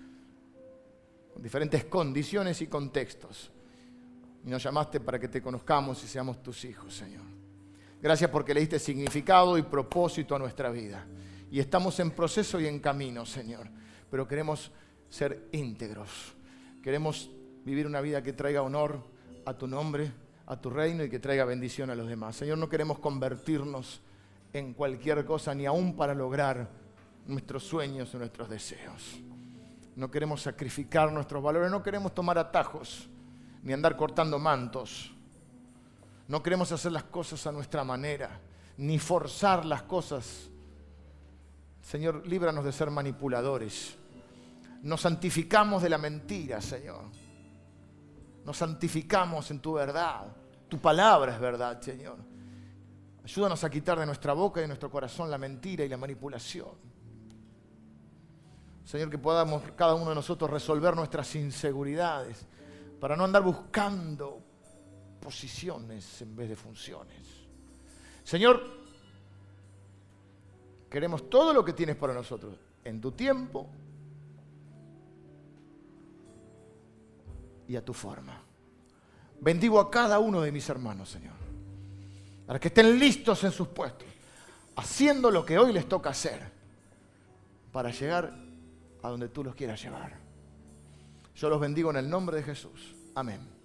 con 1.31 1.43
diferentes 1.43 1.85
condiciones 1.85 2.63
y 2.63 2.65
contextos. 2.65 3.51
Y 4.43 4.49
nos 4.49 4.63
llamaste 4.63 4.99
para 5.01 5.19
que 5.19 5.27
te 5.27 5.39
conozcamos 5.39 6.03
y 6.03 6.07
seamos 6.07 6.41
tus 6.41 6.65
hijos, 6.65 6.95
Señor. 6.95 7.25
Gracias 8.01 8.31
porque 8.31 8.55
le 8.55 8.61
diste 8.61 8.79
significado 8.79 9.55
y 9.55 9.61
propósito 9.61 10.35
a 10.35 10.39
nuestra 10.39 10.71
vida. 10.71 11.05
Y 11.51 11.59
estamos 11.59 11.99
en 11.99 12.11
proceso 12.11 12.59
y 12.59 12.67
en 12.67 12.79
camino, 12.79 13.25
Señor. 13.25 13.67
Pero 14.09 14.27
queremos 14.27 14.71
ser 15.09 15.47
íntegros. 15.51 16.33
Queremos 16.83 17.29
vivir 17.65 17.87
una 17.87 18.01
vida 18.01 18.21
que 18.23 18.33
traiga 18.33 18.61
honor 18.61 19.03
a 19.45 19.53
tu 19.53 19.67
nombre 19.67 20.11
a 20.49 20.59
tu 20.59 20.71
reino 20.71 21.03
y 21.03 21.09
que 21.09 21.19
traiga 21.19 21.45
bendición 21.45 21.91
a 21.91 21.95
los 21.95 22.07
demás. 22.07 22.35
Señor, 22.35 22.57
no 22.57 22.67
queremos 22.67 22.97
convertirnos 22.97 24.01
en 24.51 24.73
cualquier 24.73 25.23
cosa, 25.23 25.53
ni 25.53 25.67
aún 25.67 25.95
para 25.95 26.15
lograr 26.15 26.67
nuestros 27.27 27.63
sueños 27.63 28.13
o 28.15 28.17
nuestros 28.17 28.49
deseos. 28.49 29.19
No 29.95 30.09
queremos 30.09 30.41
sacrificar 30.41 31.11
nuestros 31.11 31.43
valores, 31.43 31.69
no 31.69 31.83
queremos 31.83 32.15
tomar 32.15 32.39
atajos, 32.39 33.07
ni 33.61 33.73
andar 33.73 33.95
cortando 33.95 34.39
mantos. 34.39 35.13
No 36.27 36.41
queremos 36.41 36.71
hacer 36.71 36.93
las 36.93 37.03
cosas 37.03 37.45
a 37.45 37.51
nuestra 37.51 37.83
manera, 37.83 38.39
ni 38.75 38.97
forzar 38.97 39.65
las 39.65 39.83
cosas. 39.83 40.48
Señor, 41.89 42.27
líbranos 42.27 42.63
de 42.63 42.71
ser 42.71 42.91
manipuladores. 42.91 43.95
Nos 44.83 45.01
santificamos 45.01 45.81
de 45.81 45.89
la 45.89 45.97
mentira, 45.97 46.61
Señor. 46.61 47.05
Nos 48.45 48.55
santificamos 48.55 49.49
en 49.49 49.59
tu 49.59 49.73
verdad. 49.73 50.27
Tu 50.67 50.77
palabra 50.77 51.33
es 51.33 51.39
verdad, 51.39 51.81
Señor. 51.81 52.17
Ayúdanos 53.23 53.63
a 53.63 53.71
quitar 53.71 53.97
de 53.97 54.05
nuestra 54.05 54.33
boca 54.33 54.59
y 54.59 54.65
de 54.65 54.67
nuestro 54.67 54.91
corazón 54.91 55.31
la 55.31 55.39
mentira 55.39 55.83
y 55.83 55.89
la 55.89 55.97
manipulación. 55.97 56.75
Señor, 58.85 59.09
que 59.09 59.17
podamos 59.17 59.63
cada 59.75 59.95
uno 59.95 60.09
de 60.09 60.15
nosotros 60.15 60.47
resolver 60.47 60.95
nuestras 60.95 61.33
inseguridades 61.33 62.45
para 62.99 63.15
no 63.15 63.23
andar 63.23 63.41
buscando 63.41 64.43
posiciones 65.19 66.21
en 66.21 66.35
vez 66.35 66.49
de 66.49 66.55
funciones. 66.55 67.17
Señor, 68.23 68.78
queremos 70.89 71.29
todo 71.29 71.53
lo 71.53 71.63
que 71.63 71.73
tienes 71.73 71.95
para 71.95 72.13
nosotros 72.13 72.55
en 72.83 72.99
tu 72.99 73.11
tiempo 73.11 73.69
y 77.67 77.75
a 77.75 77.85
tu 77.85 77.93
forma. 77.93 78.41
Bendigo 79.41 79.79
a 79.79 79.89
cada 79.89 80.19
uno 80.19 80.41
de 80.41 80.51
mis 80.51 80.67
hermanos, 80.69 81.09
Señor, 81.09 81.35
para 82.45 82.59
que 82.59 82.69
estén 82.69 82.97
listos 82.99 83.43
en 83.43 83.51
sus 83.51 83.67
puestos, 83.67 84.07
haciendo 84.75 85.31
lo 85.31 85.45
que 85.45 85.57
hoy 85.57 85.71
les 85.71 85.87
toca 85.87 86.09
hacer, 86.09 86.41
para 87.71 87.91
llegar 87.91 88.33
a 89.01 89.09
donde 89.09 89.29
tú 89.29 89.43
los 89.43 89.55
quieras 89.55 89.81
llevar. 89.81 90.17
Yo 91.35 91.49
los 91.49 91.59
bendigo 91.59 91.89
en 91.91 91.97
el 91.97 92.09
nombre 92.09 92.37
de 92.37 92.43
Jesús. 92.43 92.95
Amén. 93.15 93.58